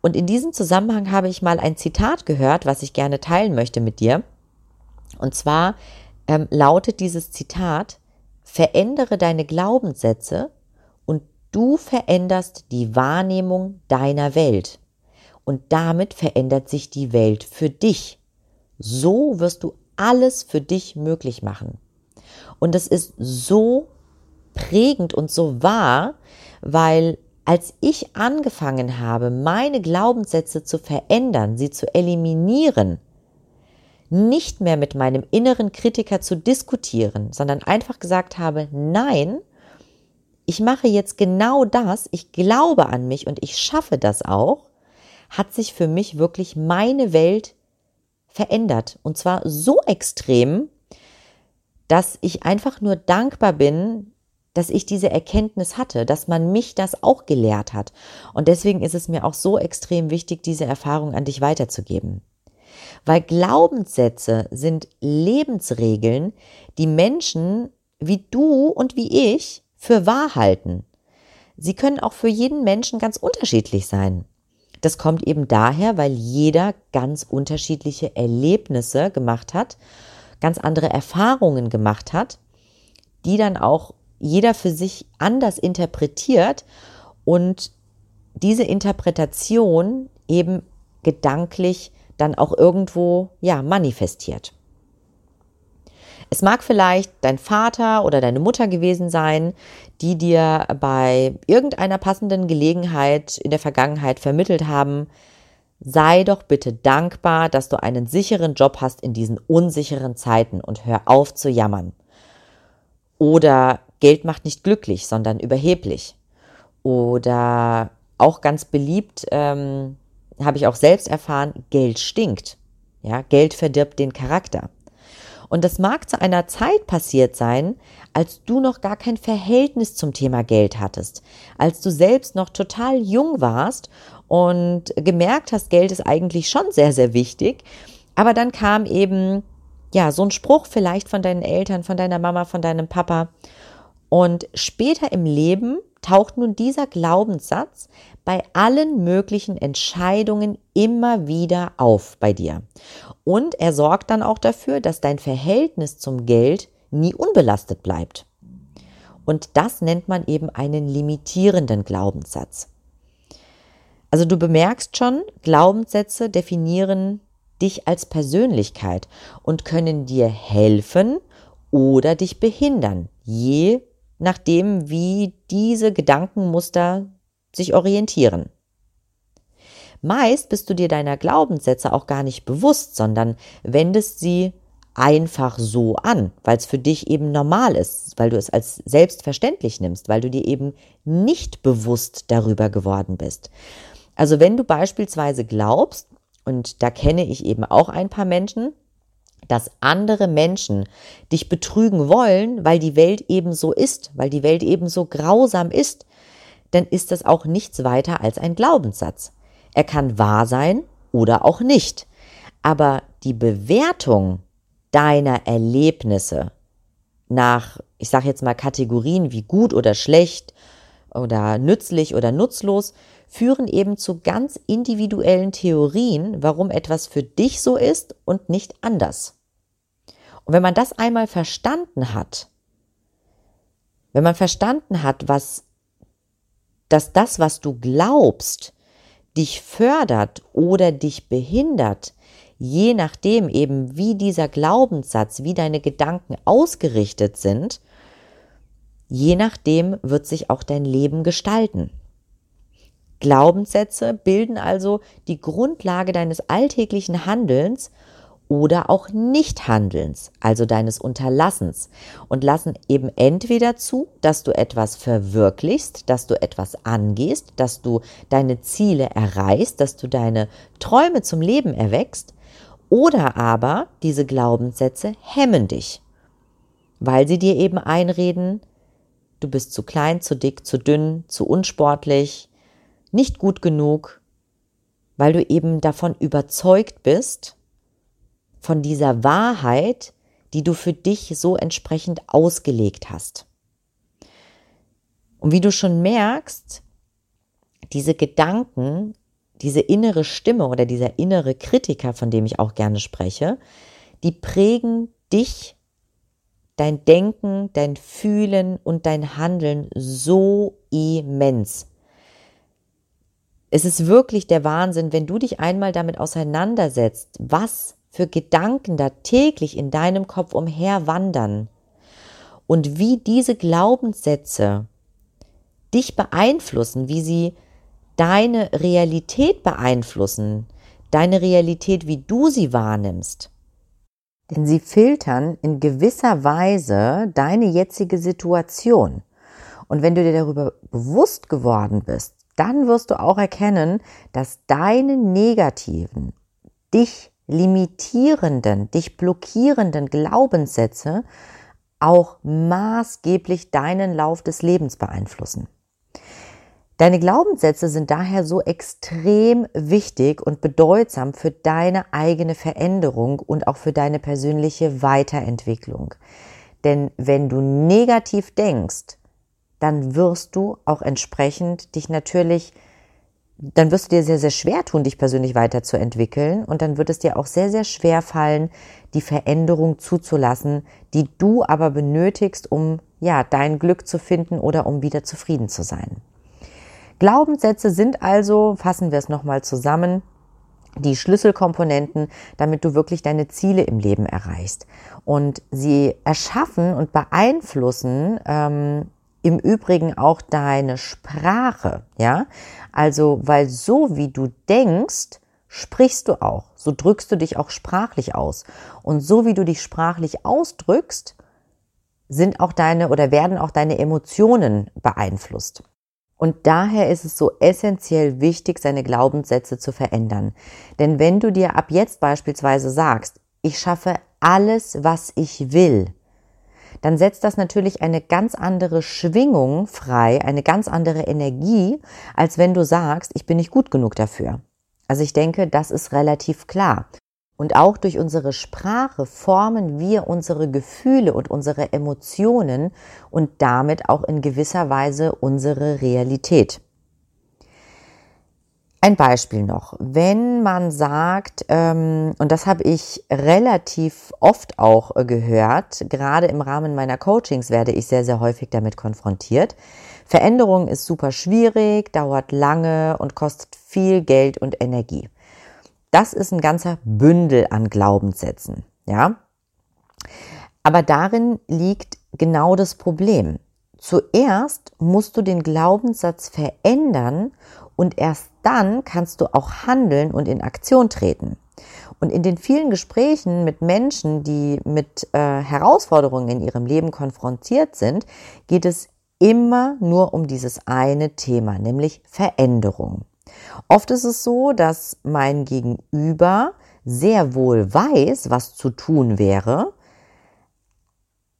Und 0.00 0.16
in 0.16 0.26
diesem 0.26 0.52
Zusammenhang 0.52 1.12
habe 1.12 1.28
ich 1.28 1.40
mal 1.40 1.60
ein 1.60 1.76
Zitat 1.76 2.26
gehört, 2.26 2.66
was 2.66 2.82
ich 2.82 2.92
gerne 2.92 3.20
teilen 3.20 3.54
möchte 3.54 3.80
mit 3.80 4.00
dir. 4.00 4.24
Und 5.20 5.36
zwar 5.36 5.76
ähm, 6.26 6.48
lautet 6.50 6.98
dieses 6.98 7.30
Zitat, 7.30 8.00
verändere 8.42 9.18
deine 9.18 9.44
Glaubenssätze 9.44 10.50
und 11.06 11.22
du 11.52 11.76
veränderst 11.76 12.64
die 12.72 12.96
Wahrnehmung 12.96 13.80
deiner 13.86 14.34
Welt. 14.34 14.80
Und 15.44 15.62
damit 15.70 16.14
verändert 16.14 16.68
sich 16.68 16.90
die 16.90 17.12
Welt 17.12 17.44
für 17.44 17.70
dich. 17.70 18.18
So 18.78 19.38
wirst 19.40 19.64
du 19.64 19.74
alles 19.96 20.42
für 20.42 20.60
dich 20.60 20.96
möglich 20.96 21.42
machen. 21.42 21.78
Und 22.58 22.74
das 22.74 22.86
ist 22.86 23.14
so 23.18 23.88
prägend 24.54 25.14
und 25.14 25.30
so 25.30 25.62
wahr, 25.62 26.14
weil 26.60 27.18
als 27.44 27.74
ich 27.80 28.14
angefangen 28.14 29.00
habe, 29.00 29.30
meine 29.30 29.80
Glaubenssätze 29.80 30.62
zu 30.62 30.78
verändern, 30.78 31.58
sie 31.58 31.70
zu 31.70 31.92
eliminieren, 31.92 32.98
nicht 34.10 34.60
mehr 34.60 34.76
mit 34.76 34.94
meinem 34.94 35.24
inneren 35.30 35.72
Kritiker 35.72 36.20
zu 36.20 36.36
diskutieren, 36.36 37.32
sondern 37.32 37.62
einfach 37.62 37.98
gesagt 37.98 38.38
habe, 38.38 38.68
nein, 38.70 39.38
ich 40.44 40.60
mache 40.60 40.86
jetzt 40.86 41.16
genau 41.16 41.64
das, 41.64 42.08
ich 42.12 42.30
glaube 42.30 42.86
an 42.86 43.08
mich 43.08 43.26
und 43.26 43.42
ich 43.42 43.56
schaffe 43.56 43.96
das 43.98 44.22
auch, 44.22 44.66
hat 45.32 45.54
sich 45.54 45.72
für 45.72 45.88
mich 45.88 46.18
wirklich 46.18 46.56
meine 46.56 47.12
Welt 47.14 47.54
verändert. 48.28 48.98
Und 49.02 49.16
zwar 49.16 49.40
so 49.48 49.78
extrem, 49.86 50.68
dass 51.88 52.18
ich 52.20 52.44
einfach 52.44 52.80
nur 52.82 52.96
dankbar 52.96 53.54
bin, 53.54 54.12
dass 54.52 54.68
ich 54.68 54.84
diese 54.84 55.10
Erkenntnis 55.10 55.78
hatte, 55.78 56.04
dass 56.04 56.28
man 56.28 56.52
mich 56.52 56.74
das 56.74 57.02
auch 57.02 57.24
gelehrt 57.24 57.72
hat. 57.72 57.94
Und 58.34 58.46
deswegen 58.48 58.82
ist 58.82 58.94
es 58.94 59.08
mir 59.08 59.24
auch 59.24 59.32
so 59.32 59.58
extrem 59.58 60.10
wichtig, 60.10 60.42
diese 60.42 60.66
Erfahrung 60.66 61.14
an 61.14 61.24
dich 61.24 61.40
weiterzugeben. 61.40 62.20
Weil 63.06 63.22
Glaubenssätze 63.22 64.48
sind 64.50 64.88
Lebensregeln, 65.00 66.34
die 66.76 66.86
Menschen 66.86 67.70
wie 67.98 68.24
du 68.30 68.66
und 68.66 68.96
wie 68.96 69.34
ich 69.34 69.62
für 69.76 70.04
wahr 70.04 70.34
halten. 70.34 70.84
Sie 71.56 71.74
können 71.74 72.00
auch 72.00 72.12
für 72.12 72.28
jeden 72.28 72.64
Menschen 72.64 72.98
ganz 72.98 73.16
unterschiedlich 73.16 73.86
sein. 73.86 74.26
Das 74.82 74.98
kommt 74.98 75.26
eben 75.26 75.48
daher, 75.48 75.96
weil 75.96 76.12
jeder 76.12 76.74
ganz 76.92 77.22
unterschiedliche 77.22 78.14
Erlebnisse 78.14 79.10
gemacht 79.10 79.54
hat, 79.54 79.78
ganz 80.40 80.58
andere 80.58 80.90
Erfahrungen 80.90 81.70
gemacht 81.70 82.12
hat, 82.12 82.38
die 83.24 83.38
dann 83.38 83.56
auch 83.56 83.94
jeder 84.18 84.54
für 84.54 84.70
sich 84.70 85.06
anders 85.18 85.56
interpretiert 85.56 86.64
und 87.24 87.70
diese 88.34 88.64
Interpretation 88.64 90.10
eben 90.28 90.62
gedanklich 91.02 91.92
dann 92.16 92.34
auch 92.34 92.56
irgendwo, 92.56 93.30
ja, 93.40 93.62
manifestiert. 93.62 94.52
Es 96.32 96.40
mag 96.40 96.62
vielleicht 96.62 97.12
dein 97.20 97.36
Vater 97.36 98.06
oder 98.06 98.22
deine 98.22 98.40
Mutter 98.40 98.66
gewesen 98.66 99.10
sein, 99.10 99.52
die 100.00 100.16
dir 100.16 100.66
bei 100.80 101.34
irgendeiner 101.46 101.98
passenden 101.98 102.46
Gelegenheit 102.46 103.36
in 103.36 103.50
der 103.50 103.58
Vergangenheit 103.58 104.18
vermittelt 104.18 104.66
haben, 104.66 105.08
sei 105.78 106.24
doch 106.24 106.42
bitte 106.42 106.72
dankbar, 106.72 107.50
dass 107.50 107.68
du 107.68 107.82
einen 107.82 108.06
sicheren 108.06 108.54
Job 108.54 108.78
hast 108.80 109.02
in 109.02 109.12
diesen 109.12 109.38
unsicheren 109.46 110.16
Zeiten 110.16 110.62
und 110.62 110.86
hör 110.86 111.02
auf 111.04 111.34
zu 111.34 111.50
jammern. 111.50 111.92
Oder 113.18 113.80
Geld 114.00 114.24
macht 114.24 114.46
nicht 114.46 114.64
glücklich, 114.64 115.06
sondern 115.06 115.38
überheblich. 115.38 116.16
Oder 116.82 117.90
auch 118.16 118.40
ganz 118.40 118.64
beliebt, 118.64 119.26
ähm, 119.32 119.98
habe 120.42 120.56
ich 120.56 120.66
auch 120.66 120.76
selbst 120.76 121.08
erfahren, 121.08 121.52
Geld 121.68 121.98
stinkt. 121.98 122.56
Ja, 123.02 123.20
Geld 123.20 123.52
verdirbt 123.52 123.98
den 123.98 124.14
Charakter. 124.14 124.70
Und 125.52 125.64
das 125.64 125.78
mag 125.78 126.08
zu 126.08 126.18
einer 126.18 126.48
Zeit 126.48 126.86
passiert 126.86 127.36
sein, 127.36 127.76
als 128.14 128.42
du 128.46 128.58
noch 128.58 128.80
gar 128.80 128.96
kein 128.96 129.18
Verhältnis 129.18 129.94
zum 129.94 130.14
Thema 130.14 130.42
Geld 130.42 130.80
hattest, 130.80 131.22
als 131.58 131.82
du 131.82 131.90
selbst 131.90 132.34
noch 132.34 132.48
total 132.48 132.96
jung 132.96 133.42
warst 133.42 133.90
und 134.28 134.94
gemerkt 134.96 135.52
hast, 135.52 135.68
Geld 135.68 135.92
ist 135.92 136.06
eigentlich 136.06 136.48
schon 136.48 136.64
sehr, 136.70 136.94
sehr 136.94 137.12
wichtig. 137.12 137.64
Aber 138.14 138.32
dann 138.32 138.50
kam 138.50 138.86
eben, 138.86 139.42
ja, 139.92 140.10
so 140.10 140.24
ein 140.24 140.30
Spruch 140.30 140.64
vielleicht 140.64 141.10
von 141.10 141.20
deinen 141.20 141.42
Eltern, 141.42 141.84
von 141.84 141.98
deiner 141.98 142.18
Mama, 142.18 142.46
von 142.46 142.62
deinem 142.62 142.88
Papa. 142.88 143.28
Und 144.08 144.48
später 144.54 145.12
im 145.12 145.26
Leben 145.26 145.76
taucht 146.00 146.38
nun 146.38 146.56
dieser 146.56 146.86
Glaubenssatz 146.86 147.90
bei 148.24 148.42
allen 148.52 149.04
möglichen 149.04 149.56
Entscheidungen 149.56 150.58
immer 150.74 151.26
wieder 151.26 151.72
auf 151.76 152.16
bei 152.18 152.32
dir. 152.32 152.62
Und 153.24 153.58
er 153.60 153.72
sorgt 153.72 154.10
dann 154.10 154.22
auch 154.22 154.38
dafür, 154.38 154.80
dass 154.80 155.00
dein 155.00 155.18
Verhältnis 155.18 155.98
zum 155.98 156.26
Geld 156.26 156.68
nie 156.90 157.14
unbelastet 157.14 157.82
bleibt. 157.82 158.26
Und 159.24 159.50
das 159.54 159.80
nennt 159.82 160.08
man 160.08 160.24
eben 160.26 160.50
einen 160.50 160.88
limitierenden 160.88 161.84
Glaubenssatz. 161.84 162.68
Also 164.10 164.24
du 164.24 164.36
bemerkst 164.36 164.96
schon, 164.96 165.22
Glaubenssätze 165.42 166.28
definieren 166.28 167.20
dich 167.62 167.88
als 167.88 168.06
Persönlichkeit 168.06 169.08
und 169.42 169.64
können 169.64 170.04
dir 170.04 170.28
helfen 170.28 171.18
oder 171.70 172.14
dich 172.14 172.40
behindern, 172.40 173.08
je 173.24 173.80
nachdem, 174.18 174.90
wie 174.90 175.34
diese 175.50 175.92
Gedankenmuster 175.92 177.06
sich 177.54 177.74
orientieren. 177.74 178.46
Meist 180.00 180.48
bist 180.48 180.68
du 180.68 180.74
dir 180.74 180.88
deiner 180.88 181.16
Glaubenssätze 181.16 181.92
auch 181.92 182.06
gar 182.06 182.22
nicht 182.22 182.44
bewusst, 182.44 182.96
sondern 182.96 183.36
wendest 183.62 184.18
sie 184.18 184.52
einfach 184.94 185.58
so 185.58 185.96
an, 185.96 186.32
weil 186.44 186.56
es 186.56 186.66
für 186.66 186.78
dich 186.78 187.08
eben 187.08 187.32
normal 187.32 187.76
ist, 187.76 188.18
weil 188.18 188.30
du 188.30 188.36
es 188.36 188.50
als 188.50 188.82
selbstverständlich 188.84 189.80
nimmst, 189.80 190.08
weil 190.08 190.20
du 190.20 190.28
dir 190.28 190.44
eben 190.46 190.74
nicht 191.04 191.62
bewusst 191.62 192.24
darüber 192.28 192.68
geworden 192.68 193.16
bist. 193.16 193.50
Also 194.16 194.40
wenn 194.40 194.56
du 194.56 194.64
beispielsweise 194.64 195.44
glaubst, 195.44 196.08
und 196.44 196.82
da 196.82 196.90
kenne 196.90 197.24
ich 197.24 197.44
eben 197.46 197.64
auch 197.64 197.88
ein 197.88 198.08
paar 198.08 198.24
Menschen, 198.24 198.72
dass 199.48 199.70
andere 199.80 200.28
Menschen 200.28 200.88
dich 201.30 201.48
betrügen 201.48 202.08
wollen, 202.08 202.64
weil 202.64 202.78
die 202.78 202.96
Welt 202.96 203.24
eben 203.28 203.52
so 203.52 203.72
ist, 203.72 204.10
weil 204.14 204.30
die 204.30 204.42
Welt 204.42 204.62
eben 204.62 204.88
so 204.88 205.04
grausam 205.04 205.70
ist, 205.70 206.06
dann 206.72 206.86
ist 206.86 207.12
das 207.12 207.24
auch 207.24 207.44
nichts 207.44 207.84
weiter 207.84 208.20
als 208.20 208.38
ein 208.38 208.54
Glaubenssatz. 208.54 209.32
Er 209.74 209.84
kann 209.84 210.18
wahr 210.18 210.46
sein 210.46 210.84
oder 211.12 211.44
auch 211.44 211.60
nicht. 211.60 212.06
Aber 212.62 213.02
die 213.22 213.34
Bewertung 213.34 214.40
deiner 214.90 215.46
Erlebnisse 215.46 216.52
nach, 217.28 217.78
ich 217.98 218.08
sage 218.08 218.26
jetzt 218.26 218.42
mal 218.42 218.54
Kategorien 218.54 219.32
wie 219.32 219.42
gut 219.42 219.72
oder 219.72 219.94
schlecht 219.94 220.52
oder 221.14 221.58
nützlich 221.58 222.14
oder 222.14 222.32
nutzlos, 222.32 222.94
führen 223.26 223.66
eben 223.66 223.96
zu 223.96 224.20
ganz 224.20 224.60
individuellen 224.66 225.52
Theorien, 225.52 226.42
warum 226.42 226.70
etwas 226.70 227.06
für 227.06 227.22
dich 227.22 227.62
so 227.62 227.76
ist 227.76 228.14
und 228.24 228.50
nicht 228.50 228.74
anders. 228.82 229.38
Und 230.44 230.52
wenn 230.52 230.62
man 230.62 230.74
das 230.74 230.92
einmal 230.92 231.26
verstanden 231.26 232.12
hat, 232.12 232.48
wenn 234.12 234.24
man 234.24 234.34
verstanden 234.34 235.02
hat, 235.02 235.28
was, 235.28 235.64
dass 236.92 237.12
das, 237.12 237.38
was 237.38 237.60
du 237.60 237.78
glaubst, 237.80 238.74
dich 239.34 239.62
fördert 239.62 240.42
oder 240.52 240.92
dich 240.92 241.28
behindert, 241.28 242.12
je 242.58 242.92
nachdem 242.92 243.48
eben, 243.48 243.96
wie 243.96 244.14
dieser 244.14 244.46
Glaubenssatz, 244.46 245.42
wie 245.42 245.54
deine 245.54 245.80
Gedanken 245.80 246.36
ausgerichtet 246.44 247.38
sind, 247.38 247.80
je 249.08 249.36
nachdem 249.36 249.96
wird 250.02 250.26
sich 250.26 250.50
auch 250.50 250.62
dein 250.62 250.84
Leben 250.84 251.24
gestalten. 251.24 251.90
Glaubenssätze 253.20 254.12
bilden 254.12 254.58
also 254.58 255.00
die 255.28 255.40
Grundlage 255.40 256.12
deines 256.12 256.48
alltäglichen 256.50 257.24
Handelns 257.24 257.90
oder 258.52 258.90
auch 258.90 259.08
Nichthandelns, 259.08 260.30
also 260.38 260.66
deines 260.66 260.98
Unterlassens, 260.98 261.88
und 262.28 262.44
lassen 262.44 262.74
eben 262.86 263.10
entweder 263.16 263.76
zu, 263.76 264.08
dass 264.20 264.42
du 264.42 264.54
etwas 264.54 264.94
verwirklichst, 264.94 266.10
dass 266.10 266.26
du 266.26 266.34
etwas 266.42 266.84
angehst, 266.84 267.54
dass 267.56 267.80
du 267.80 268.02
deine 268.28 268.60
Ziele 268.60 269.08
erreichst, 269.14 269.80
dass 269.80 269.96
du 269.96 270.06
deine 270.06 270.48
Träume 270.80 271.22
zum 271.22 271.40
Leben 271.40 271.72
erwächst, 271.72 272.34
oder 272.90 273.38
aber 273.38 273.86
diese 274.02 274.26
Glaubenssätze 274.26 275.14
hemmen 275.22 275.66
dich, 275.66 276.02
weil 277.00 277.26
sie 277.26 277.38
dir 277.38 277.56
eben 277.56 277.78
einreden, 277.78 278.60
du 279.40 279.48
bist 279.48 279.72
zu 279.72 279.82
klein, 279.82 280.20
zu 280.20 280.36
dick, 280.36 280.66
zu 280.66 280.76
dünn, 280.76 281.24
zu 281.26 281.46
unsportlich, 281.46 282.50
nicht 283.12 283.38
gut 283.38 283.62
genug, 283.62 284.20
weil 285.16 285.32
du 285.32 285.42
eben 285.42 285.80
davon 285.80 286.14
überzeugt 286.18 287.02
bist, 287.02 287.56
von 288.62 288.80
dieser 288.80 289.24
Wahrheit, 289.24 290.14
die 290.54 290.62
du 290.62 290.72
für 290.72 290.92
dich 290.92 291.32
so 291.36 291.56
entsprechend 291.56 292.22
ausgelegt 292.28 293.10
hast. 293.10 293.46
Und 295.40 295.50
wie 295.50 295.60
du 295.60 295.72
schon 295.72 296.00
merkst, 296.00 296.82
diese 297.92 298.14
Gedanken, 298.14 299.14
diese 299.60 299.80
innere 299.80 300.22
Stimme 300.22 300.68
oder 300.68 300.86
dieser 300.86 301.18
innere 301.18 301.56
Kritiker, 301.56 302.14
von 302.14 302.30
dem 302.30 302.46
ich 302.46 302.60
auch 302.60 302.74
gerne 302.74 303.00
spreche, 303.00 303.58
die 304.22 304.30
prägen 304.30 305.12
dich, 305.32 305.76
dein 306.76 307.04
Denken, 307.04 307.70
dein 307.72 307.96
Fühlen 307.96 308.78
und 308.84 309.06
dein 309.06 309.36
Handeln 309.36 309.90
so 309.96 310.78
immens. 310.90 311.88
Es 313.70 313.84
ist 313.84 314.06
wirklich 314.06 314.46
der 314.46 314.62
Wahnsinn, 314.62 315.12
wenn 315.12 315.26
du 315.26 315.38
dich 315.38 315.58
einmal 315.58 315.90
damit 315.90 316.18
auseinandersetzt, 316.18 317.36
was 317.40 317.96
für 318.12 318.26
Gedanken 318.26 318.98
da 318.98 319.08
täglich 319.08 319.76
in 319.76 319.90
deinem 319.90 320.26
Kopf 320.26 320.52
umherwandern 320.52 321.68
und 322.66 322.98
wie 322.98 323.16
diese 323.16 323.56
Glaubenssätze 323.56 324.86
dich 325.94 326.14
beeinflussen, 326.14 327.08
wie 327.08 327.22
sie 327.22 327.54
deine 328.16 328.70
Realität 328.74 329.62
beeinflussen, 329.62 330.66
deine 331.10 331.40
Realität, 331.40 332.06
wie 332.06 332.18
du 332.18 332.50
sie 332.50 332.72
wahrnimmst. 332.72 333.50
Denn 334.50 334.66
sie 334.66 334.80
filtern 334.80 335.56
in 335.62 335.80
gewisser 335.80 336.44
Weise 336.44 337.30
deine 337.34 337.66
jetzige 337.66 338.18
Situation. 338.18 339.22
Und 339.88 340.02
wenn 340.02 340.14
du 340.14 340.22
dir 340.22 340.34
darüber 340.34 340.74
bewusst 340.90 341.48
geworden 341.48 342.02
bist, 342.04 342.34
dann 342.56 342.86
wirst 342.86 343.10
du 343.10 343.18
auch 343.18 343.38
erkennen, 343.38 344.02
dass 344.32 344.58
deine 344.66 345.16
negativen, 345.16 346.34
dich 346.92 347.31
limitierenden, 347.52 348.90
dich 348.90 349.16
blockierenden 349.16 350.06
Glaubenssätze 350.06 351.24
auch 352.00 352.38
maßgeblich 352.42 353.70
deinen 353.70 354.12
Lauf 354.14 354.42
des 354.42 354.62
Lebens 354.62 354.96
beeinflussen. 354.96 355.68
Deine 356.96 357.18
Glaubenssätze 357.18 357.88
sind 357.88 358.10
daher 358.10 358.44
so 358.44 358.60
extrem 358.60 359.66
wichtig 359.74 360.40
und 360.40 360.60
bedeutsam 360.60 361.32
für 361.32 361.50
deine 361.50 362.12
eigene 362.12 362.54
Veränderung 362.54 363.40
und 363.40 363.66
auch 363.66 363.76
für 363.76 363.92
deine 363.92 364.18
persönliche 364.18 365.02
Weiterentwicklung. 365.02 366.14
Denn 366.84 367.10
wenn 367.16 367.48
du 367.48 367.60
negativ 367.60 368.54
denkst, 368.54 369.18
dann 369.78 370.14
wirst 370.14 370.54
du 370.54 370.78
auch 370.84 371.02
entsprechend 371.02 371.94
dich 371.96 372.08
natürlich, 372.08 372.72
dann 373.58 373.90
wirst 373.90 374.06
du 374.06 374.16
dir 374.16 374.22
sehr, 374.24 374.38
sehr 374.38 374.50
schwer 374.50 374.84
tun, 374.84 375.04
dich 375.04 375.18
persönlich 375.18 375.54
weiterzuentwickeln 375.54 376.64
und 376.64 376.82
dann 376.82 376.98
wird 376.98 377.10
es 377.10 377.20
dir 377.20 377.36
auch 377.36 377.46
sehr, 377.46 377.70
sehr 377.70 377.84
schwer 377.84 378.20
fallen, 378.22 378.70
die 379.14 379.20
Veränderung 379.20 379.98
zuzulassen, 379.98 380.84
die 381.14 381.28
du 381.38 381.62
aber 381.62 381.90
benötigst, 381.90 382.70
um 382.72 382.98
ja, 383.20 383.44
dein 383.44 383.78
Glück 383.78 384.06
zu 384.08 384.18
finden 384.18 384.58
oder 384.58 384.84
um 384.86 385.02
wieder 385.02 385.22
zufrieden 385.22 385.68
zu 385.68 385.84
sein. 385.84 386.16
Glaubenssätze 387.20 387.90
sind 387.90 388.20
also, 388.20 388.74
fassen 388.76 389.12
wir 389.12 389.18
es 389.18 389.28
nochmal 389.28 389.62
zusammen, 389.62 390.22
die 390.98 391.14
Schlüsselkomponenten, 391.14 392.28
damit 392.56 392.84
du 392.84 392.94
wirklich 392.94 393.22
deine 393.22 393.46
Ziele 393.46 393.82
im 393.82 394.00
Leben 394.00 394.26
erreichst. 394.26 394.86
Und 395.24 395.62
sie 395.70 396.16
erschaffen 396.24 396.94
und 396.94 397.12
beeinflussen 397.12 398.40
ähm, 398.44 399.06
im 399.42 399.58
Übrigen 399.58 400.16
auch 400.16 400.40
deine 400.40 400.98
Sprache, 400.98 402.06
ja. 402.16 402.46
Also, 402.92 403.40
weil 403.42 403.68
so 403.68 404.16
wie 404.16 404.28
du 404.28 404.48
denkst, 404.68 405.40
sprichst 405.68 406.28
du 406.28 406.40
auch. 406.42 406.66
So 406.76 406.92
drückst 406.96 407.32
du 407.32 407.36
dich 407.36 407.56
auch 407.56 407.70
sprachlich 407.70 408.34
aus. 408.34 408.64
Und 409.02 409.20
so 409.20 409.44
wie 409.44 409.54
du 409.54 409.64
dich 409.64 409.82
sprachlich 409.82 410.44
ausdrückst, 410.44 411.34
sind 412.28 412.60
auch 412.60 412.72
deine 412.72 413.08
oder 413.08 413.30
werden 413.30 413.58
auch 413.58 413.70
deine 413.70 413.98
Emotionen 413.98 414.90
beeinflusst. 415.02 415.82
Und 416.36 416.66
daher 416.66 417.08
ist 417.08 417.24
es 417.24 417.38
so 417.38 417.52
essentiell 417.60 418.40
wichtig, 418.40 418.80
seine 418.80 419.02
Glaubenssätze 419.02 419.78
zu 419.78 419.92
verändern. 419.92 420.54
Denn 420.98 421.18
wenn 421.18 421.40
du 421.40 421.52
dir 421.52 421.76
ab 421.76 421.90
jetzt 421.90 422.20
beispielsweise 422.20 422.90
sagst, 422.90 423.40
ich 423.62 423.78
schaffe 423.78 424.16
alles, 424.40 425.04
was 425.04 425.32
ich 425.36 425.72
will, 425.72 426.12
dann 427.00 427.18
setzt 427.18 427.44
das 427.44 427.56
natürlich 427.56 428.02
eine 428.02 428.20
ganz 428.20 428.54
andere 428.54 429.02
Schwingung 429.02 429.86
frei, 429.86 430.40
eine 430.44 430.62
ganz 430.62 430.88
andere 430.88 431.22
Energie, 431.22 432.00
als 432.34 432.58
wenn 432.58 432.74
du 432.74 432.84
sagst, 432.84 433.32
ich 433.34 433.46
bin 433.46 433.56
nicht 433.56 433.70
gut 433.70 433.90
genug 433.90 434.14
dafür. 434.14 434.60
Also 435.08 435.22
ich 435.22 435.32
denke, 435.32 435.66
das 435.66 435.90
ist 435.90 436.12
relativ 436.12 436.66
klar. 436.66 437.06
Und 437.56 437.76
auch 437.76 437.96
durch 437.96 438.18
unsere 438.18 438.52
Sprache 438.52 439.26
formen 439.26 439.98
wir 439.98 440.26
unsere 440.26 440.70
Gefühle 440.70 441.32
und 441.32 441.50
unsere 441.50 441.92
Emotionen 441.92 442.92
und 443.30 443.50
damit 443.58 444.08
auch 444.08 444.24
in 444.24 444.40
gewisser 444.40 444.90
Weise 444.90 445.32
unsere 445.32 446.00
Realität. 446.00 446.80
Ein 449.04 449.16
Beispiel 449.16 449.64
noch. 449.64 449.94
Wenn 449.98 450.62
man 450.62 450.92
sagt, 450.92 451.64
ähm, 451.68 452.34
und 452.38 452.52
das 452.52 452.66
habe 452.66 452.84
ich 452.84 453.24
relativ 453.32 454.32
oft 454.38 454.78
auch 454.78 455.16
äh, 455.16 455.24
gehört, 455.24 456.04
gerade 456.08 456.46
im 456.46 456.60
Rahmen 456.60 456.94
meiner 456.94 457.18
Coachings 457.18 457.70
werde 457.70 457.90
ich 457.90 458.06
sehr, 458.06 458.24
sehr 458.24 458.38
häufig 458.38 458.70
damit 458.70 458.96
konfrontiert. 458.96 459.74
Veränderung 460.24 460.86
ist 460.86 461.04
super 461.04 461.32
schwierig, 461.32 462.12
dauert 462.12 462.52
lange 462.52 463.16
und 463.18 463.34
kostet 463.34 463.74
viel 463.74 464.22
Geld 464.22 464.58
und 464.58 464.76
Energie. 464.80 465.28
Das 466.12 466.32
ist 466.32 466.52
ein 466.52 466.60
ganzer 466.60 466.98
Bündel 467.02 467.66
an 467.70 467.90
Glaubenssätzen, 467.90 468.84
ja. 469.06 469.34
Aber 470.84 471.02
darin 471.02 471.58
liegt 471.66 472.18
genau 472.38 472.76
das 472.76 472.94
Problem. 472.94 473.58
Zuerst 473.98 474.92
musst 474.98 475.36
du 475.36 475.42
den 475.42 475.64
Glaubenssatz 475.64 476.48
verändern 476.48 477.52
und 478.02 478.18
erst 478.18 478.50
dann 478.62 479.04
kannst 479.04 479.40
du 479.40 479.54
auch 479.54 479.86
handeln 479.86 480.32
und 480.32 480.48
in 480.48 480.60
Aktion 480.60 481.08
treten. 481.08 481.56
Und 482.18 482.30
in 482.30 482.42
den 482.42 482.58
vielen 482.58 482.90
Gesprächen 482.90 483.62
mit 483.62 483.80
Menschen, 483.80 484.42
die 484.42 484.80
mit 484.84 485.28
äh, 485.32 485.60
Herausforderungen 485.60 486.48
in 486.48 486.60
ihrem 486.62 486.84
Leben 486.84 487.12
konfrontiert 487.12 487.94
sind, 487.94 488.26
geht 488.66 488.86
es 488.86 489.08
immer 489.38 489.96
nur 490.00 490.34
um 490.34 490.48
dieses 490.48 490.84
eine 490.84 491.36
Thema, 491.36 491.78
nämlich 491.78 492.22
Veränderung. 492.28 493.20
Oft 493.86 494.10
ist 494.10 494.24
es 494.24 494.42
so, 494.42 494.72
dass 494.72 495.18
mein 495.22 495.64
Gegenüber 495.64 496.72
sehr 497.04 497.54
wohl 497.54 497.94
weiß, 497.94 498.50
was 498.50 498.74
zu 498.74 498.90
tun 498.90 499.38
wäre, 499.38 499.92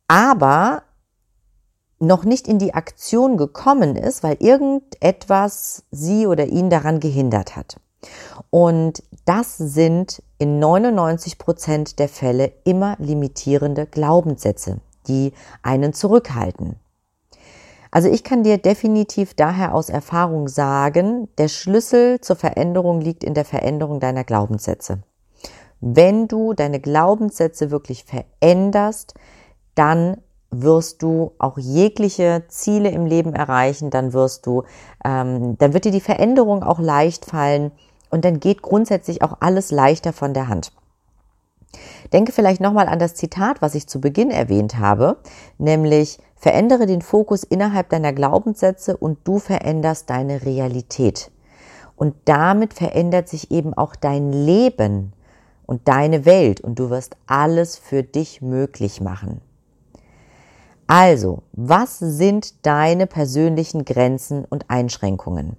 aber 0.08 0.82
noch 2.02 2.24
nicht 2.24 2.48
in 2.48 2.58
die 2.58 2.74
Aktion 2.74 3.36
gekommen 3.36 3.96
ist, 3.96 4.22
weil 4.22 4.36
irgendetwas 4.40 5.84
sie 5.90 6.26
oder 6.26 6.46
ihn 6.46 6.68
daran 6.68 7.00
gehindert 7.00 7.56
hat. 7.56 7.76
Und 8.50 9.02
das 9.24 9.56
sind 9.56 10.22
in 10.38 10.58
99 10.58 11.38
Prozent 11.38 11.98
der 11.98 12.08
Fälle 12.08 12.52
immer 12.64 12.96
limitierende 12.98 13.86
Glaubenssätze, 13.86 14.80
die 15.06 15.32
einen 15.62 15.92
zurückhalten. 15.92 16.76
Also 17.92 18.08
ich 18.08 18.24
kann 18.24 18.42
dir 18.42 18.58
definitiv 18.58 19.34
daher 19.34 19.74
aus 19.74 19.88
Erfahrung 19.88 20.48
sagen, 20.48 21.28
der 21.38 21.48
Schlüssel 21.48 22.20
zur 22.20 22.36
Veränderung 22.36 23.00
liegt 23.00 23.22
in 23.22 23.34
der 23.34 23.44
Veränderung 23.44 24.00
deiner 24.00 24.24
Glaubenssätze. 24.24 25.02
Wenn 25.80 26.26
du 26.26 26.54
deine 26.54 26.80
Glaubenssätze 26.80 27.70
wirklich 27.70 28.04
veränderst, 28.04 29.14
dann 29.74 30.16
wirst 30.52 31.02
du 31.02 31.32
auch 31.38 31.58
jegliche 31.58 32.44
Ziele 32.48 32.90
im 32.90 33.06
Leben 33.06 33.34
erreichen, 33.34 33.90
dann 33.90 34.12
wirst 34.12 34.46
du, 34.46 34.62
ähm, 35.04 35.56
dann 35.58 35.72
wird 35.72 35.86
dir 35.86 35.92
die 35.92 36.00
Veränderung 36.00 36.62
auch 36.62 36.78
leicht 36.78 37.24
fallen 37.24 37.72
und 38.10 38.24
dann 38.24 38.38
geht 38.38 38.62
grundsätzlich 38.62 39.22
auch 39.22 39.38
alles 39.40 39.70
leichter 39.70 40.12
von 40.12 40.34
der 40.34 40.48
Hand. 40.48 40.72
Denke 42.12 42.32
vielleicht 42.32 42.60
nochmal 42.60 42.86
an 42.86 42.98
das 42.98 43.14
Zitat, 43.14 43.62
was 43.62 43.74
ich 43.74 43.88
zu 43.88 44.00
Beginn 44.00 44.30
erwähnt 44.30 44.78
habe, 44.78 45.16
nämlich 45.58 46.18
Verändere 46.42 46.86
den 46.86 47.02
Fokus 47.02 47.44
innerhalb 47.44 47.88
deiner 47.90 48.12
Glaubenssätze 48.12 48.96
und 48.96 49.20
du 49.22 49.38
veränderst 49.38 50.10
deine 50.10 50.44
Realität. 50.44 51.30
Und 51.94 52.16
damit 52.24 52.74
verändert 52.74 53.28
sich 53.28 53.52
eben 53.52 53.74
auch 53.74 53.94
dein 53.94 54.32
Leben 54.32 55.12
und 55.66 55.86
deine 55.86 56.24
Welt 56.24 56.60
und 56.60 56.80
du 56.80 56.90
wirst 56.90 57.16
alles 57.28 57.78
für 57.78 58.02
dich 58.02 58.42
möglich 58.42 59.00
machen. 59.00 59.40
Also, 60.94 61.42
was 61.54 61.98
sind 62.00 62.66
deine 62.66 63.06
persönlichen 63.06 63.86
Grenzen 63.86 64.44
und 64.44 64.68
Einschränkungen? 64.68 65.56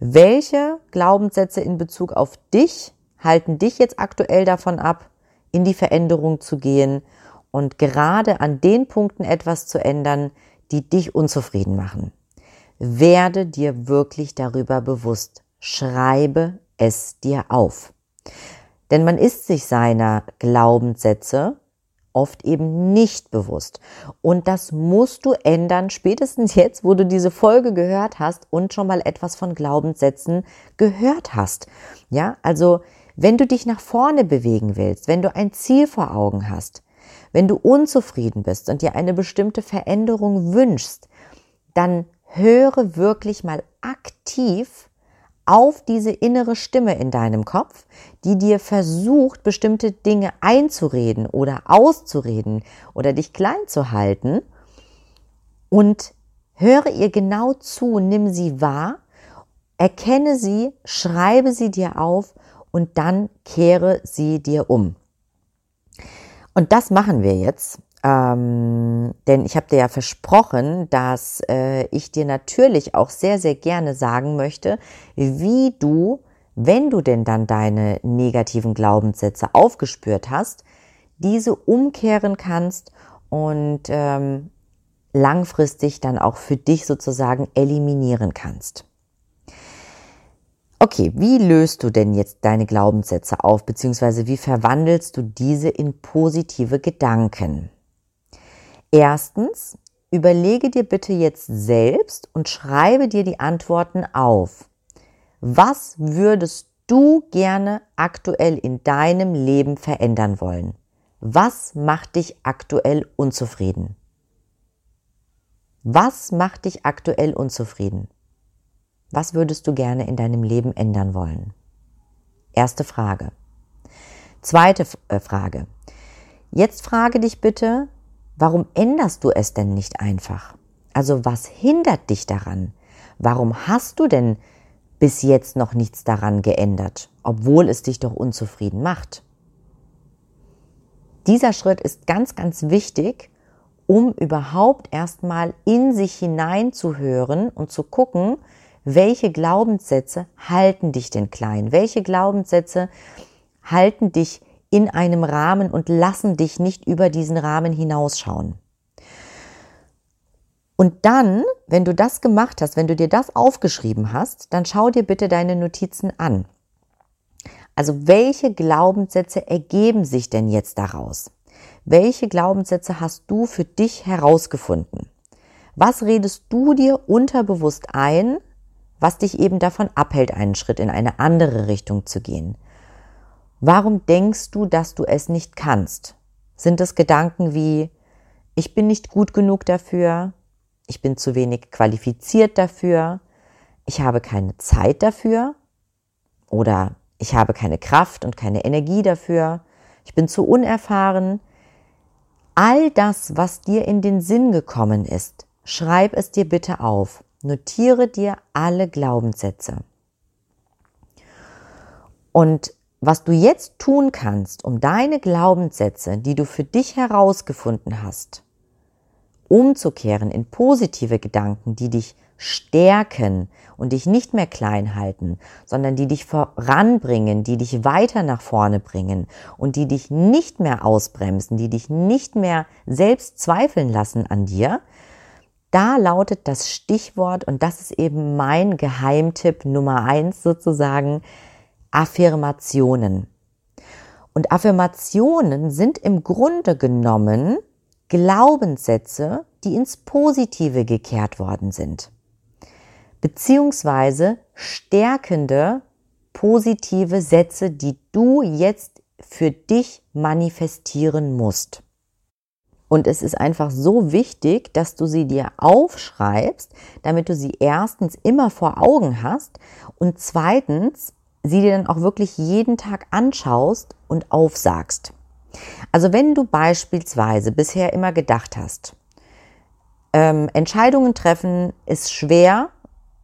Welche 0.00 0.78
Glaubenssätze 0.90 1.60
in 1.60 1.78
Bezug 1.78 2.12
auf 2.14 2.32
dich 2.52 2.92
halten 3.20 3.60
dich 3.60 3.78
jetzt 3.78 4.00
aktuell 4.00 4.44
davon 4.44 4.80
ab, 4.80 5.08
in 5.52 5.62
die 5.62 5.72
Veränderung 5.72 6.40
zu 6.40 6.58
gehen 6.58 7.02
und 7.52 7.78
gerade 7.78 8.40
an 8.40 8.60
den 8.60 8.88
Punkten 8.88 9.22
etwas 9.22 9.68
zu 9.68 9.78
ändern, 9.78 10.32
die 10.72 10.82
dich 10.82 11.14
unzufrieden 11.14 11.76
machen. 11.76 12.12
Werde 12.80 13.46
dir 13.46 13.86
wirklich 13.86 14.34
darüber 14.34 14.80
bewusst. 14.80 15.44
Schreibe 15.60 16.58
es 16.76 17.20
dir 17.20 17.44
auf. 17.50 17.92
Denn 18.90 19.04
man 19.04 19.16
ist 19.16 19.46
sich 19.46 19.64
seiner 19.64 20.24
Glaubenssätze 20.40 21.59
oft 22.12 22.44
eben 22.44 22.92
nicht 22.92 23.30
bewusst. 23.30 23.80
Und 24.22 24.48
das 24.48 24.72
musst 24.72 25.24
du 25.24 25.32
ändern, 25.32 25.90
spätestens 25.90 26.54
jetzt, 26.54 26.84
wo 26.84 26.94
du 26.94 27.06
diese 27.06 27.30
Folge 27.30 27.72
gehört 27.72 28.18
hast 28.18 28.46
und 28.50 28.74
schon 28.74 28.86
mal 28.86 29.00
etwas 29.04 29.36
von 29.36 29.54
Glaubenssätzen 29.54 30.44
gehört 30.76 31.34
hast. 31.34 31.66
Ja, 32.08 32.36
also 32.42 32.80
wenn 33.16 33.36
du 33.36 33.46
dich 33.46 33.66
nach 33.66 33.80
vorne 33.80 34.24
bewegen 34.24 34.76
willst, 34.76 35.08
wenn 35.08 35.22
du 35.22 35.34
ein 35.34 35.52
Ziel 35.52 35.86
vor 35.86 36.14
Augen 36.14 36.48
hast, 36.48 36.82
wenn 37.32 37.48
du 37.48 37.56
unzufrieden 37.56 38.42
bist 38.42 38.68
und 38.68 38.82
dir 38.82 38.94
eine 38.94 39.14
bestimmte 39.14 39.62
Veränderung 39.62 40.52
wünschst, 40.52 41.08
dann 41.74 42.06
höre 42.24 42.96
wirklich 42.96 43.44
mal 43.44 43.62
aktiv 43.80 44.89
auf 45.46 45.84
diese 45.84 46.10
innere 46.10 46.56
Stimme 46.56 46.98
in 46.98 47.10
deinem 47.10 47.44
Kopf, 47.44 47.86
die 48.24 48.38
dir 48.38 48.58
versucht, 48.58 49.42
bestimmte 49.42 49.92
Dinge 49.92 50.32
einzureden 50.40 51.26
oder 51.26 51.62
auszureden 51.64 52.62
oder 52.94 53.12
dich 53.12 53.32
klein 53.32 53.66
zu 53.66 53.90
halten. 53.90 54.42
Und 55.68 56.14
höre 56.54 56.88
ihr 56.88 57.10
genau 57.10 57.54
zu, 57.54 57.98
nimm 57.98 58.28
sie 58.32 58.60
wahr, 58.60 58.98
erkenne 59.78 60.36
sie, 60.36 60.72
schreibe 60.84 61.52
sie 61.52 61.70
dir 61.70 61.98
auf 61.98 62.34
und 62.70 62.98
dann 62.98 63.30
kehre 63.44 64.00
sie 64.04 64.42
dir 64.42 64.68
um. 64.68 64.96
Und 66.54 66.72
das 66.72 66.90
machen 66.90 67.22
wir 67.22 67.34
jetzt. 67.34 67.78
Ähm, 68.02 69.12
denn 69.26 69.44
ich 69.44 69.56
habe 69.56 69.66
dir 69.68 69.78
ja 69.78 69.88
versprochen, 69.88 70.88
dass 70.88 71.42
äh, 71.48 71.86
ich 71.88 72.10
dir 72.10 72.24
natürlich 72.24 72.94
auch 72.94 73.10
sehr, 73.10 73.38
sehr 73.38 73.54
gerne 73.54 73.94
sagen 73.94 74.36
möchte, 74.36 74.78
wie 75.16 75.74
du, 75.78 76.20
wenn 76.54 76.88
du 76.88 77.02
denn 77.02 77.24
dann 77.24 77.46
deine 77.46 78.00
negativen 78.02 78.72
Glaubenssätze 78.72 79.50
aufgespürt 79.52 80.30
hast, 80.30 80.64
diese 81.18 81.54
umkehren 81.54 82.38
kannst 82.38 82.92
und 83.28 83.82
ähm, 83.88 84.50
langfristig 85.12 86.00
dann 86.00 86.18
auch 86.18 86.36
für 86.36 86.56
dich 86.56 86.86
sozusagen 86.86 87.48
eliminieren 87.54 88.32
kannst. 88.32 88.84
Okay, 90.78 91.12
wie 91.14 91.36
löst 91.36 91.82
du 91.82 91.90
denn 91.90 92.14
jetzt 92.14 92.38
deine 92.40 92.64
Glaubenssätze 92.64 93.44
auf, 93.44 93.66
beziehungsweise 93.66 94.26
wie 94.26 94.38
verwandelst 94.38 95.14
du 95.18 95.22
diese 95.22 95.68
in 95.68 96.00
positive 96.00 96.80
Gedanken? 96.80 97.68
Erstens, 98.92 99.78
überlege 100.10 100.70
dir 100.70 100.82
bitte 100.82 101.12
jetzt 101.12 101.46
selbst 101.46 102.28
und 102.32 102.48
schreibe 102.48 103.08
dir 103.08 103.22
die 103.22 103.38
Antworten 103.38 104.04
auf. 104.12 104.68
Was 105.40 105.94
würdest 105.98 106.68
du 106.88 107.22
gerne 107.30 107.82
aktuell 107.94 108.58
in 108.58 108.82
deinem 108.82 109.34
Leben 109.34 109.76
verändern 109.76 110.40
wollen? 110.40 110.74
Was 111.20 111.74
macht 111.74 112.16
dich 112.16 112.36
aktuell 112.42 113.08
unzufrieden? 113.16 113.94
Was 115.82 116.32
macht 116.32 116.64
dich 116.64 116.84
aktuell 116.84 117.32
unzufrieden? 117.32 118.08
Was 119.12 119.34
würdest 119.34 119.66
du 119.66 119.74
gerne 119.74 120.08
in 120.08 120.16
deinem 120.16 120.42
Leben 120.42 120.76
ändern 120.76 121.14
wollen? 121.14 121.54
Erste 122.52 122.84
Frage. 122.84 123.32
Zweite 124.42 124.86
äh, 125.08 125.20
Frage. 125.20 125.66
Jetzt 126.50 126.84
frage 126.84 127.20
dich 127.20 127.40
bitte, 127.40 127.88
Warum 128.40 128.64
änderst 128.72 129.22
du 129.22 129.30
es 129.30 129.52
denn 129.52 129.74
nicht 129.74 130.00
einfach? 130.00 130.56
Also 130.94 131.26
was 131.26 131.44
hindert 131.44 132.08
dich 132.08 132.24
daran? 132.24 132.72
Warum 133.18 133.66
hast 133.66 134.00
du 134.00 134.06
denn 134.06 134.38
bis 134.98 135.20
jetzt 135.20 135.56
noch 135.56 135.74
nichts 135.74 136.04
daran 136.04 136.40
geändert, 136.40 137.10
obwohl 137.22 137.68
es 137.68 137.82
dich 137.82 137.98
doch 138.00 138.14
unzufrieden 138.14 138.82
macht? 138.82 139.22
Dieser 141.26 141.52
Schritt 141.52 141.82
ist 141.82 142.06
ganz, 142.06 142.34
ganz 142.34 142.70
wichtig, 142.70 143.28
um 143.86 144.14
überhaupt 144.14 144.88
erstmal 144.90 145.52
in 145.66 145.92
sich 145.92 146.14
hineinzuhören 146.14 147.50
und 147.50 147.70
zu 147.70 147.82
gucken, 147.82 148.38
welche 148.84 149.30
Glaubenssätze 149.30 150.24
halten 150.38 150.92
dich 150.92 151.10
denn 151.10 151.30
klein? 151.30 151.72
Welche 151.72 152.02
Glaubenssätze 152.02 152.88
halten 153.62 154.12
dich 154.12 154.40
in 154.70 154.88
einem 154.88 155.24
Rahmen 155.24 155.70
und 155.70 155.88
lassen 155.88 156.36
dich 156.36 156.60
nicht 156.60 156.86
über 156.86 157.10
diesen 157.10 157.36
Rahmen 157.36 157.72
hinausschauen. 157.72 158.54
Und 160.76 161.04
dann, 161.04 161.44
wenn 161.66 161.84
du 161.84 161.94
das 161.94 162.22
gemacht 162.22 162.62
hast, 162.62 162.76
wenn 162.76 162.86
du 162.86 162.96
dir 162.96 163.08
das 163.08 163.36
aufgeschrieben 163.36 164.14
hast, 164.14 164.52
dann 164.54 164.64
schau 164.64 164.88
dir 164.88 165.02
bitte 165.02 165.28
deine 165.28 165.54
Notizen 165.54 166.12
an. 166.18 166.46
Also 167.74 168.06
welche 168.06 168.54
Glaubenssätze 168.54 169.46
ergeben 169.46 170.04
sich 170.04 170.30
denn 170.30 170.48
jetzt 170.48 170.78
daraus? 170.78 171.30
Welche 171.84 172.28
Glaubenssätze 172.28 173.00
hast 173.00 173.24
du 173.26 173.46
für 173.46 173.64
dich 173.64 174.06
herausgefunden? 174.06 175.10
Was 175.76 176.02
redest 176.02 176.44
du 176.48 176.74
dir 176.74 177.08
unterbewusst 177.08 177.94
ein, 177.94 178.38
was 178.98 179.18
dich 179.18 179.38
eben 179.38 179.58
davon 179.58 179.90
abhält, 179.94 180.32
einen 180.32 180.54
Schritt 180.54 180.80
in 180.80 180.90
eine 180.90 181.18
andere 181.18 181.68
Richtung 181.68 182.06
zu 182.06 182.20
gehen? 182.20 182.56
Warum 183.60 184.06
denkst 184.06 184.50
du, 184.52 184.64
dass 184.64 184.94
du 184.94 185.04
es 185.04 185.28
nicht 185.28 185.54
kannst? 185.54 186.14
Sind 186.56 186.80
es 186.80 186.94
Gedanken 186.94 187.52
wie, 187.52 187.90
ich 188.54 188.74
bin 188.74 188.86
nicht 188.86 189.10
gut 189.10 189.34
genug 189.34 189.66
dafür, 189.66 190.32
ich 190.86 191.02
bin 191.02 191.18
zu 191.18 191.34
wenig 191.34 191.70
qualifiziert 191.70 192.56
dafür, 192.56 193.20
ich 193.84 194.00
habe 194.00 194.20
keine 194.20 194.56
Zeit 194.56 195.02
dafür 195.02 195.54
oder 196.46 196.96
ich 197.18 197.34
habe 197.34 197.52
keine 197.52 197.76
Kraft 197.76 198.24
und 198.24 198.36
keine 198.36 198.64
Energie 198.64 199.02
dafür, 199.02 199.60
ich 200.06 200.14
bin 200.14 200.26
zu 200.26 200.44
unerfahren. 200.44 201.40
All 202.54 202.90
das, 202.90 203.36
was 203.36 203.60
dir 203.60 203.86
in 203.86 204.00
den 204.00 204.22
Sinn 204.22 204.52
gekommen 204.52 205.04
ist, 205.04 205.46
schreib 205.64 206.14
es 206.14 206.30
dir 206.30 206.48
bitte 206.48 206.80
auf. 206.80 207.24
Notiere 207.42 208.08
dir 208.08 208.38
alle 208.54 208.88
Glaubenssätze. 208.88 209.78
Und 212.32 212.74
was 213.00 213.24
du 213.24 213.32
jetzt 213.32 213.78
tun 213.78 214.12
kannst, 214.12 214.64
um 214.64 214.80
deine 214.80 215.20
Glaubenssätze, 215.20 216.18
die 216.18 216.34
du 216.34 216.44
für 216.44 216.64
dich 216.64 216.96
herausgefunden 216.96 218.02
hast, 218.02 218.42
umzukehren 219.48 220.30
in 220.30 220.44
positive 220.44 221.18
Gedanken, 221.18 221.76
die 221.76 221.88
dich 221.88 222.14
stärken 222.36 223.48
und 223.76 223.92
dich 223.92 224.06
nicht 224.06 224.32
mehr 224.32 224.46
klein 224.46 224.94
halten, 224.94 225.38
sondern 225.66 225.94
die 225.96 226.06
dich 226.06 226.24
voranbringen, 226.24 227.44
die 227.44 227.58
dich 227.58 227.84
weiter 227.84 228.22
nach 228.22 228.40
vorne 228.40 228.80
bringen 228.80 229.26
und 229.58 229.76
die 229.76 229.86
dich 229.86 230.10
nicht 230.10 230.58
mehr 230.58 230.84
ausbremsen, 230.84 231.58
die 231.58 231.68
dich 231.68 231.90
nicht 231.90 232.36
mehr 232.36 232.66
selbst 232.86 233.38
zweifeln 233.38 233.90
lassen 233.90 234.26
an 234.26 234.46
dir, 234.46 234.80
da 235.70 235.98
lautet 235.98 236.48
das 236.48 236.70
Stichwort, 236.70 237.44
und 237.44 237.62
das 237.62 237.80
ist 237.80 237.92
eben 237.92 238.36
mein 238.36 238.76
Geheimtipp 238.76 239.64
Nummer 239.66 240.04
eins 240.04 240.42
sozusagen, 240.42 241.22
Affirmationen. 241.90 243.26
Und 244.32 244.52
Affirmationen 244.52 245.70
sind 245.70 245.98
im 245.98 246.22
Grunde 246.22 246.76
genommen 246.76 247.58
Glaubenssätze, 248.08 249.44
die 249.64 249.74
ins 249.74 249.96
Positive 249.96 250.84
gekehrt 250.84 251.38
worden 251.38 251.72
sind. 251.72 252.10
Beziehungsweise 253.20 254.38
stärkende, 254.54 255.82
positive 256.32 257.20
Sätze, 257.20 257.70
die 257.70 257.98
du 258.12 258.42
jetzt 258.42 259.02
für 259.20 259.50
dich 259.50 260.02
manifestieren 260.12 261.36
musst. 261.36 261.82
Und 262.88 263.06
es 263.06 263.22
ist 263.22 263.38
einfach 263.38 263.70
so 263.70 264.10
wichtig, 264.10 264.74
dass 264.74 264.96
du 264.96 265.06
sie 265.06 265.26
dir 265.26 265.52
aufschreibst, 265.58 266.72
damit 267.02 267.28
du 267.28 267.36
sie 267.36 267.52
erstens 267.60 268.16
immer 268.24 268.50
vor 268.50 268.82
Augen 268.82 269.22
hast 269.22 269.60
und 269.98 270.18
zweitens 270.18 271.12
sie 271.42 271.60
dir 271.60 271.72
dann 271.76 271.86
auch 271.86 272.00
wirklich 272.00 272.38
jeden 272.38 272.76
Tag 272.76 273.06
anschaust 273.10 273.94
und 274.08 274.30
aufsagst. 274.30 275.12
Also 275.92 276.12
wenn 276.12 276.34
du 276.34 276.44
beispielsweise 276.44 277.52
bisher 277.52 277.92
immer 277.92 278.12
gedacht 278.12 278.56
hast, 278.56 278.94
ähm, 280.12 280.48
Entscheidungen 280.52 281.14
treffen 281.14 281.72
ist 281.86 282.12
schwer, 282.12 282.70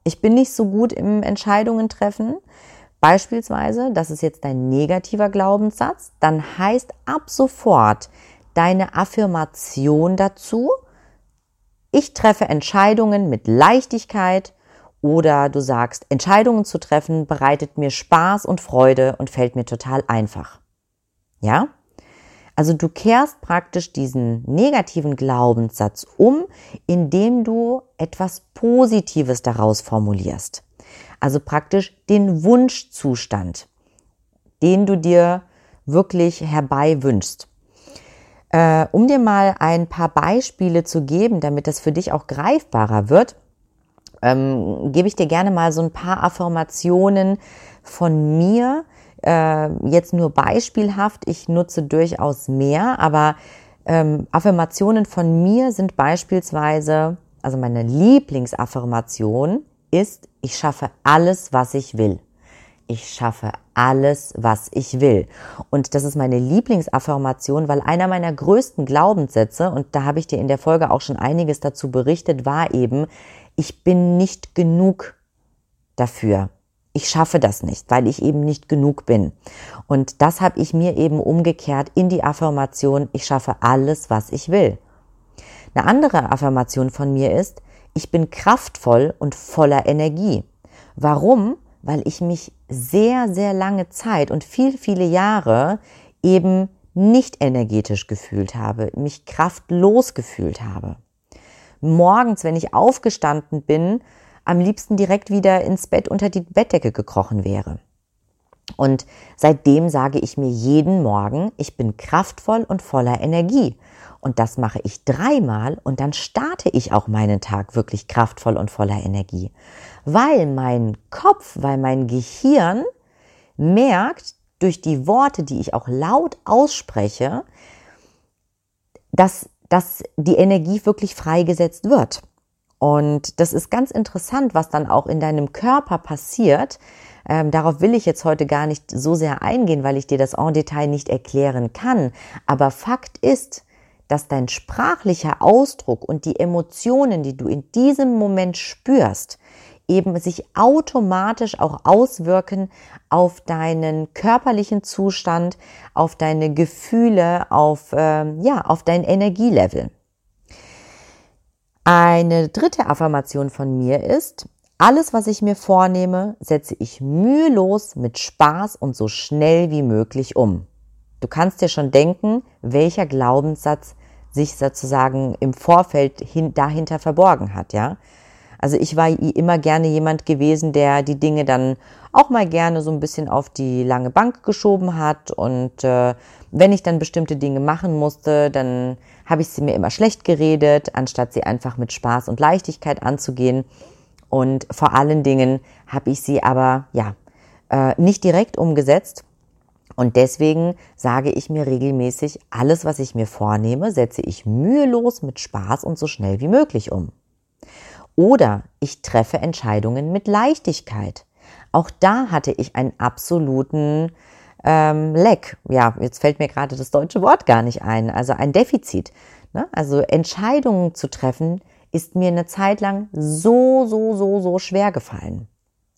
ich 0.05 0.21
bin 0.21 0.35
nicht 0.35 0.53
so 0.53 0.67
gut 0.67 0.93
im 0.93 1.23
Entscheidungen 1.23 1.89
treffen, 1.89 2.37
beispielsweise, 3.01 3.91
das 3.93 4.11
ist 4.11 4.23
jetzt 4.23 4.45
dein 4.45 4.69
negativer 4.69 5.29
Glaubenssatz, 5.29 6.12
dann 6.21 6.59
heißt 6.59 6.93
ab 7.05 7.23
sofort 7.27 8.09
deine 8.55 8.95
Affirmation 8.95 10.17
dazu, 10.17 10.71
ich 11.93 12.14
treffe 12.14 12.47
Entscheidungen 12.47 13.29
mit 13.29 13.47
Leichtigkeit, 13.49 14.53
oder 15.01 15.49
du 15.49 15.61
sagst, 15.61 16.07
Entscheidungen 16.09 16.65
zu 16.65 16.79
treffen 16.79 17.27
bereitet 17.27 17.79
mir 17.79 17.91
Spaß 17.91 18.47
und 18.47 18.61
Freude 18.61 19.17
und 19.19 19.31
fällt 19.31 19.57
mir 19.57 19.65
total 19.65 20.03
einfach. 20.09 20.61
Ja? 21.41 21.69
Also 22.57 22.73
du 22.73 22.89
kehrst 22.89 23.43
praktisch 23.43 23.93
diesen 23.93 24.43
negativen 24.47 25.15
Glaubenssatz 25.15 26.07
um, 26.17 26.47
indem 26.87 27.45
du 27.45 27.83
etwas 27.99 28.41
Positives 28.55 29.43
daraus 29.43 29.83
formulierst. 29.83 30.65
Also 31.21 31.39
praktisch 31.39 31.97
den 32.09 32.45
Wunschzustand, 32.45 33.69
den 34.63 34.87
du 34.87 34.97
dir 34.97 35.43
wirklich 35.85 36.41
herbei 36.41 37.03
wünschst. 37.03 37.49
Äh, 38.51 38.87
um 38.93 39.07
dir 39.07 39.19
mal 39.19 39.55
ein 39.59 39.87
paar 39.87 40.09
Beispiele 40.09 40.85
zu 40.85 41.05
geben, 41.05 41.41
damit 41.41 41.67
das 41.67 41.79
für 41.79 41.93
dich 41.93 42.13
auch 42.13 42.27
greifbarer 42.27 43.11
wird, 43.11 43.37
ähm, 44.27 44.93
gebe 44.93 45.09
ich 45.09 45.16
dir 45.16 45.27
gerne 45.27 45.51
mal 45.51 45.72
so 45.72 45.83
ein 45.83 45.91
paar 45.91 46.24
Affirmationen 46.24 47.39
von 47.83 48.39
mir. 48.39 48.85
Äh, 49.22 49.68
jetzt 49.89 50.12
nur 50.12 50.31
beispielhaft, 50.31 51.29
ich 51.29 51.49
nutze 51.49 51.83
durchaus 51.83 52.49
mehr, 52.49 52.99
aber 52.99 53.37
ähm, 53.87 54.27
Affirmationen 54.33 55.07
von 55.07 55.43
mir 55.43 55.72
sind 55.72 55.97
beispielsweise, 55.97 57.16
also 57.41 57.57
meine 57.57 57.85
Lieblingsaffirmation 57.85 59.62
ist, 59.91 60.29
ich 60.43 60.57
schaffe 60.57 60.91
alles, 61.05 61.53
was 61.53 61.74
ich 61.74 61.97
will. 61.97 62.18
Ich 62.89 63.09
schaffe 63.09 63.51
alles, 63.74 64.32
was 64.37 64.68
ich 64.72 65.01
will. 65.01 65.26
Und 65.70 65.95
das 65.95 66.05
ist 66.05 66.14
meine 66.14 66.39
Lieblingsaffirmation, 66.39 67.66
weil 67.66 67.80
einer 67.80 68.07
meiner 68.07 68.32
größten 68.32 68.87
Glaubenssätze, 68.87 69.70
und 69.70 69.89
da 69.91 70.05
habe 70.05 70.20
ich 70.20 70.28
dir 70.28 70.39
in 70.39 70.47
der 70.47 70.59
Folge 70.59 70.91
auch 70.91 71.01
schon 71.01 71.16
einiges 71.16 71.59
dazu 71.59 71.91
berichtet, 71.91 72.47
war 72.47 72.72
eben, 72.74 73.07
ich 73.57 73.82
bin 73.82 74.16
nicht 74.16 74.55
genug 74.55 75.14
dafür. 75.97 76.51
Ich 76.93 77.09
schaffe 77.09 77.41
das 77.41 77.64
nicht, 77.64 77.91
weil 77.91 78.07
ich 78.07 78.22
eben 78.22 78.41
nicht 78.41 78.68
genug 78.68 79.05
bin. 79.05 79.32
Und 79.89 80.22
das 80.22 80.41
habe 80.41 80.61
ich 80.61 80.72
mir 80.72 80.97
eben 80.97 81.20
umgekehrt 81.20 81.91
in 81.95 82.09
die 82.09 82.22
Affirmation, 82.22 83.09
ich 83.12 83.26
schaffe 83.26 83.57
alles, 83.61 84.11
was 84.11 84.30
ich 84.30 84.49
will. 84.49 84.78
Eine 85.74 85.87
andere 85.87 86.30
Affirmation 86.30 86.91
von 86.91 87.12
mir 87.12 87.32
ist, 87.32 87.62
ich 87.95 88.11
bin 88.11 88.30
kraftvoll 88.30 89.12
und 89.18 89.34
voller 89.34 89.87
Energie. 89.87 90.45
Warum? 90.95 91.57
Weil 91.87 92.03
ich 92.05 92.20
mich 92.20 92.53
sehr, 92.68 93.32
sehr 93.32 93.53
lange 93.53 93.89
Zeit 93.89 94.30
und 94.30 94.45
viel, 94.45 94.76
viele 94.76 95.05
Jahre 95.05 95.78
eben 96.22 96.68
nicht 96.95 97.43
energetisch 97.45 98.07
gefühlt 98.07 98.55
habe, 98.55 98.91
mich 98.97 99.24
kraftlos 99.24 100.14
gefühlt 100.14 100.62
habe 100.62 100.97
morgens, 101.80 102.45
wenn 102.45 102.57
ich 102.57 102.74
aufgestanden 102.74 103.62
bin, 103.62 104.03
am 104.45 104.61
liebsten 104.61 104.97
direkt 104.97 105.30
wieder 105.30 105.62
ins 105.62 105.87
Bett 105.87 106.09
unter 106.09 106.30
die 106.30 106.41
Bettdecke 106.41 106.93
gekrochen 106.93 107.45
wäre. 107.45 107.78
Und 108.76 109.07
seitdem 109.37 109.89
sage 109.89 110.18
ich 110.18 110.37
mir 110.37 110.49
jeden 110.49 111.03
Morgen, 111.03 111.53
ich 111.57 111.76
bin 111.76 111.97
kraftvoll 111.97 112.64
und 112.68 112.82
voller 112.82 113.20
Energie. 113.20 113.76
Und 114.21 114.39
das 114.39 114.59
mache 114.59 114.81
ich 114.85 115.05
dreimal 115.05 115.79
und 115.85 116.01
dann 116.01 116.12
starte 116.12 116.69
ich 116.71 116.93
auch 116.93 117.07
meinen 117.07 117.41
Tag 117.41 117.77
wirklich 117.77 118.09
kraftvoll 118.09 118.57
und 118.57 118.71
voller 118.71 119.05
Energie. 119.05 119.53
Weil 120.05 120.47
mein 120.47 120.97
Kopf, 121.11 121.57
weil 121.61 121.79
mein 121.79 122.07
Gehirn 122.07 122.85
merkt 123.57 124.35
durch 124.59 124.81
die 124.81 125.07
Worte, 125.07 125.43
die 125.43 125.61
ich 125.61 125.75
auch 125.75 125.87
laut 125.89 126.39
ausspreche, 126.45 127.45
dass 129.12 129.49
dass 129.69 130.03
die 130.17 130.37
Energie 130.37 130.85
wirklich 130.85 131.14
freigesetzt 131.14 131.89
wird. 131.89 132.23
Und 132.79 133.41
das 133.41 133.53
ist 133.53 133.71
ganz 133.71 133.91
interessant, 133.91 134.55
was 134.55 134.69
dann 134.69 134.87
auch 134.87 135.07
in 135.07 135.19
deinem 135.19 135.53
Körper 135.53 135.99
passiert. 135.99 136.79
Ähm, 137.29 137.51
darauf 137.51 137.81
will 137.81 137.95
ich 137.95 138.05
jetzt 138.05 138.25
heute 138.25 138.47
gar 138.47 138.67
nicht 138.67 138.91
so 138.91 139.14
sehr 139.14 139.43
eingehen, 139.43 139.83
weil 139.83 139.97
ich 139.97 140.07
dir 140.07 140.19
das 140.19 140.35
en 140.35 140.53
Detail 140.53 140.87
nicht 140.87 141.09
erklären 141.09 141.73
kann. 141.73 142.12
Aber 142.45 142.71
Fakt 142.71 143.19
ist, 143.19 143.64
dass 144.09 144.29
dein 144.29 144.49
sprachlicher 144.49 145.41
Ausdruck 145.41 146.05
und 146.05 146.25
die 146.25 146.39
Emotionen, 146.39 147.23
die 147.23 147.37
du 147.37 147.49
in 147.49 147.71
diesem 147.73 148.19
Moment 148.19 148.57
spürst, 148.57 149.39
eben 149.89 150.19
sich 150.19 150.45
automatisch 150.55 151.59
auch 151.61 151.81
auswirken 151.85 152.71
auf 153.09 153.41
deinen 153.41 154.13
körperlichen 154.15 154.83
Zustand, 154.83 155.59
auf 155.95 156.17
deine 156.17 156.55
Gefühle, 156.55 157.51
auf, 157.51 157.93
äh, 157.93 158.33
ja, 158.41 158.63
auf 158.63 158.83
dein 158.83 159.05
Energielevel. 159.05 159.91
Eine 161.85 162.49
dritte 162.49 162.87
Affirmation 162.87 163.49
von 163.49 163.79
mir 163.79 164.03
ist, 164.03 164.49
alles, 164.79 165.13
was 165.15 165.27
ich 165.27 165.41
mir 165.41 165.57
vornehme, 165.57 166.37
setze 166.41 166.77
ich 166.79 167.01
mühelos 167.01 167.97
mit 167.97 168.19
Spaß 168.19 168.77
und 168.77 168.95
so 168.95 169.09
schnell 169.09 169.71
wie 169.71 169.83
möglich 169.83 170.37
um. 170.37 170.67
Du 171.21 171.29
kannst 171.29 171.63
dir 171.63 171.69
schon 171.69 171.91
denken, 171.91 172.43
welcher 172.61 173.07
Glaubenssatz 173.07 173.96
sich 174.37 174.55
sozusagen 174.55 175.34
im 175.41 175.53
Vorfeld 175.53 176.20
hin, 176.20 176.55
dahinter 176.55 177.01
verborgen 177.01 177.55
hat, 177.55 177.72
ja? 177.72 177.97
Also 178.59 178.76
ich 178.78 178.97
war 178.97 179.09
immer 179.09 179.59
gerne 179.59 179.89
jemand 179.89 180.24
gewesen, 180.24 180.72
der 180.72 181.03
die 181.03 181.20
Dinge 181.20 181.45
dann 181.45 181.76
auch 182.12 182.30
mal 182.30 182.49
gerne 182.49 182.80
so 182.80 182.91
ein 182.91 183.01
bisschen 183.01 183.28
auf 183.28 183.51
die 183.51 183.84
lange 183.84 184.11
Bank 184.11 184.43
geschoben 184.43 184.97
hat. 184.97 185.30
Und 185.30 185.84
äh, 185.84 186.14
wenn 186.53 186.72
ich 186.72 186.82
dann 186.82 186.99
bestimmte 186.99 187.37
Dinge 187.37 187.61
machen 187.61 187.99
musste, 187.99 188.51
dann 188.51 188.97
habe 189.26 189.43
ich 189.43 189.49
sie 189.49 189.62
mir 189.62 189.74
immer 189.74 189.91
schlecht 189.91 190.24
geredet, 190.24 190.95
anstatt 190.95 191.34
sie 191.34 191.43
einfach 191.43 191.76
mit 191.76 191.93
Spaß 191.93 192.28
und 192.28 192.41
Leichtigkeit 192.41 193.03
anzugehen. 193.03 193.64
Und 194.30 194.66
vor 194.70 194.95
allen 194.95 195.22
Dingen 195.22 195.61
habe 195.87 196.11
ich 196.11 196.22
sie 196.22 196.43
aber 196.43 196.87
ja 196.93 197.14
äh, 197.68 197.95
nicht 198.01 198.24
direkt 198.24 198.57
umgesetzt. 198.57 199.24
Und 199.97 200.17
deswegen 200.17 200.77
sage 200.95 201.31
ich 201.31 201.51
mir 201.51 201.67
regelmäßig, 201.67 202.39
alles, 202.51 202.85
was 202.85 202.99
ich 202.99 203.15
mir 203.15 203.27
vornehme, 203.27 203.91
setze 203.91 204.21
ich 204.21 204.47
mühelos 204.47 205.23
mit 205.23 205.41
Spaß 205.41 205.85
und 205.85 205.99
so 205.99 206.07
schnell 206.07 206.41
wie 206.41 206.49
möglich 206.49 206.93
um. 206.93 207.13
Oder 208.15 208.63
ich 208.79 209.03
treffe 209.03 209.39
Entscheidungen 209.39 210.13
mit 210.13 210.29
Leichtigkeit. 210.29 211.27
Auch 211.73 211.91
da 211.91 212.29
hatte 212.31 212.53
ich 212.53 212.77
einen 212.77 212.93
absoluten 212.99 214.13
ähm, 214.65 215.15
Leck. 215.15 215.57
Ja, 215.69 215.95
jetzt 216.01 216.21
fällt 216.21 216.39
mir 216.39 216.49
gerade 216.49 216.77
das 216.77 216.91
deutsche 216.91 217.23
Wort 217.23 217.47
gar 217.47 217.63
nicht 217.63 217.83
ein. 217.83 218.11
Also 218.11 218.33
ein 218.33 218.53
Defizit. 218.53 219.13
Ne? 219.53 219.69
Also 219.73 220.01
Entscheidungen 220.01 220.95
zu 220.95 221.09
treffen 221.09 221.61
ist 221.93 222.15
mir 222.15 222.29
eine 222.29 222.47
Zeit 222.47 222.81
lang 222.81 223.09
so, 223.13 223.87
so, 223.87 224.15
so, 224.17 224.41
so 224.41 224.59
schwer 224.59 224.93
gefallen. 224.93 225.49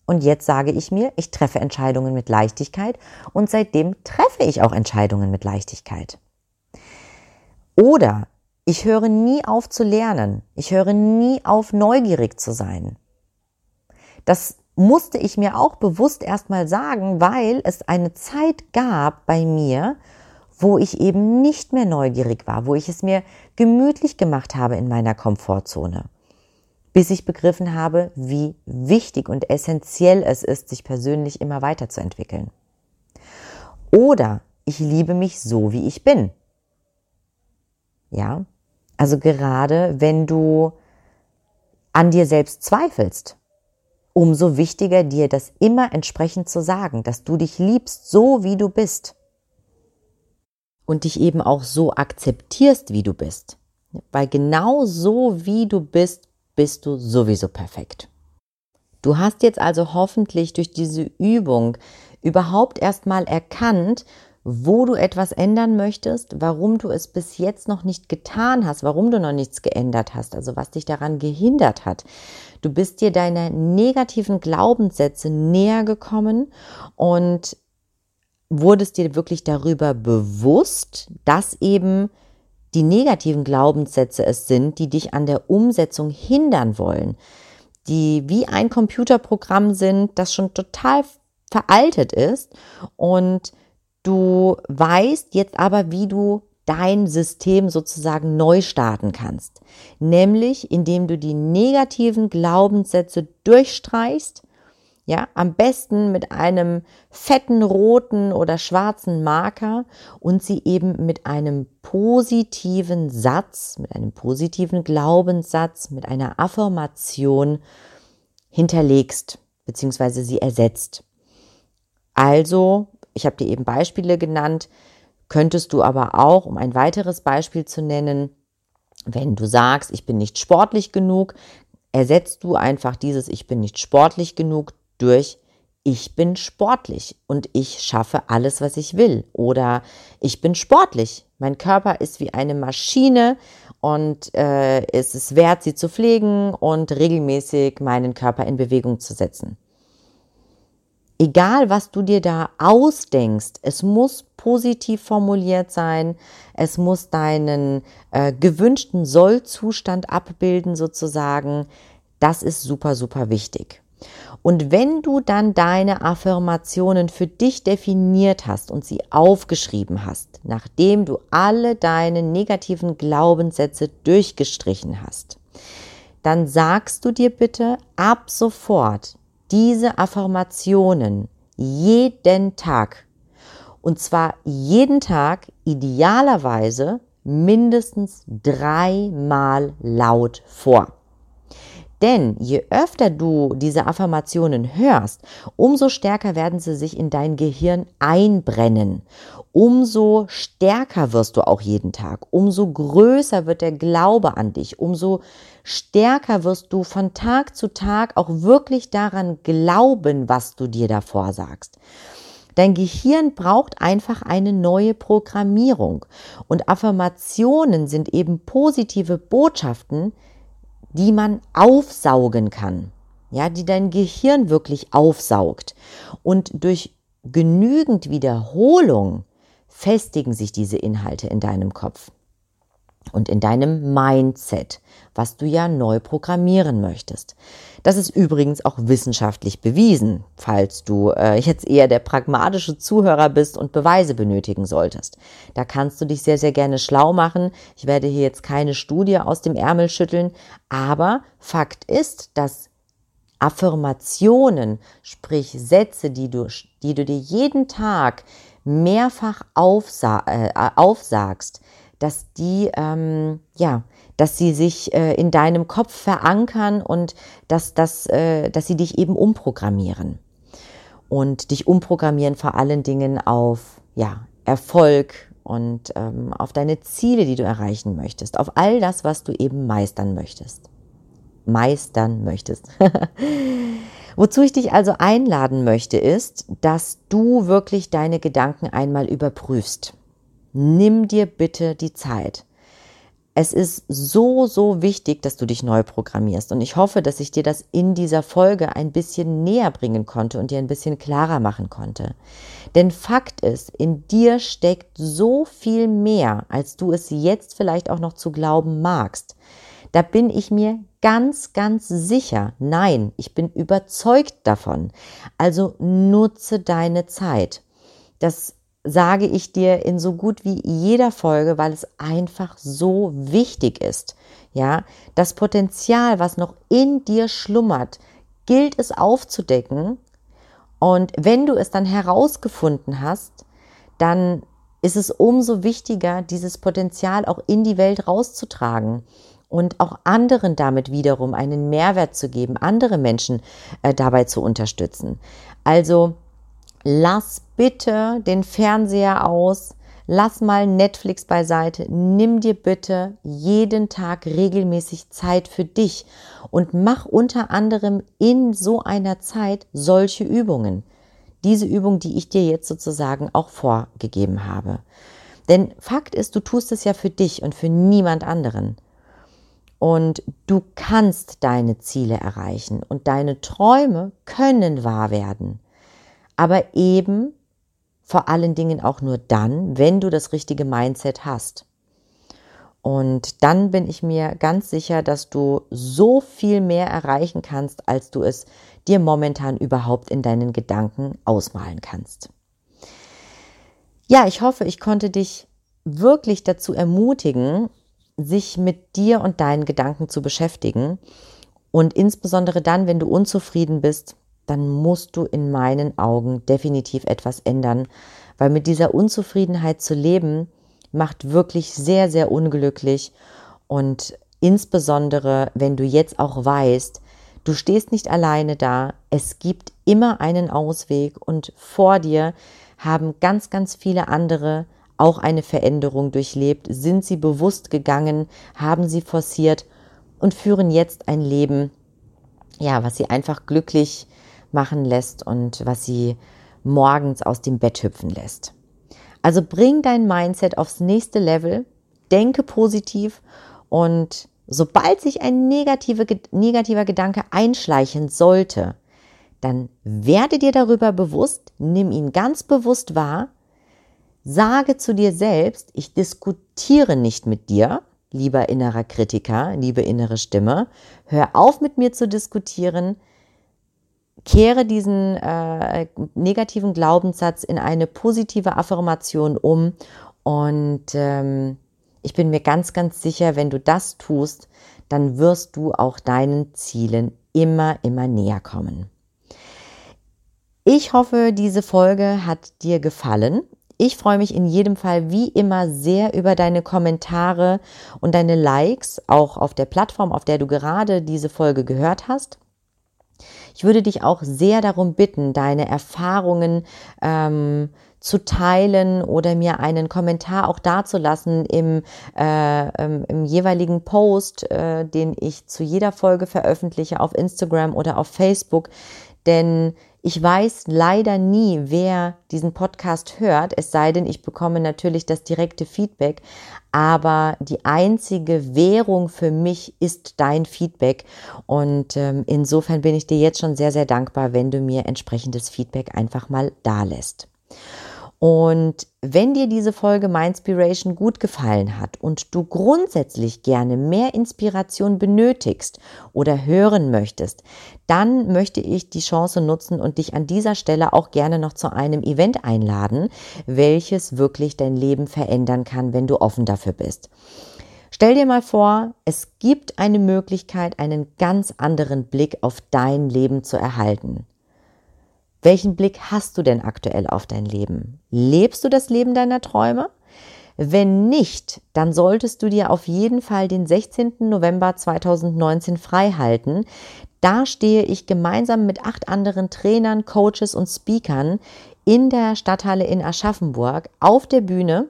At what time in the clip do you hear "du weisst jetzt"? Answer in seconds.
94.03-95.59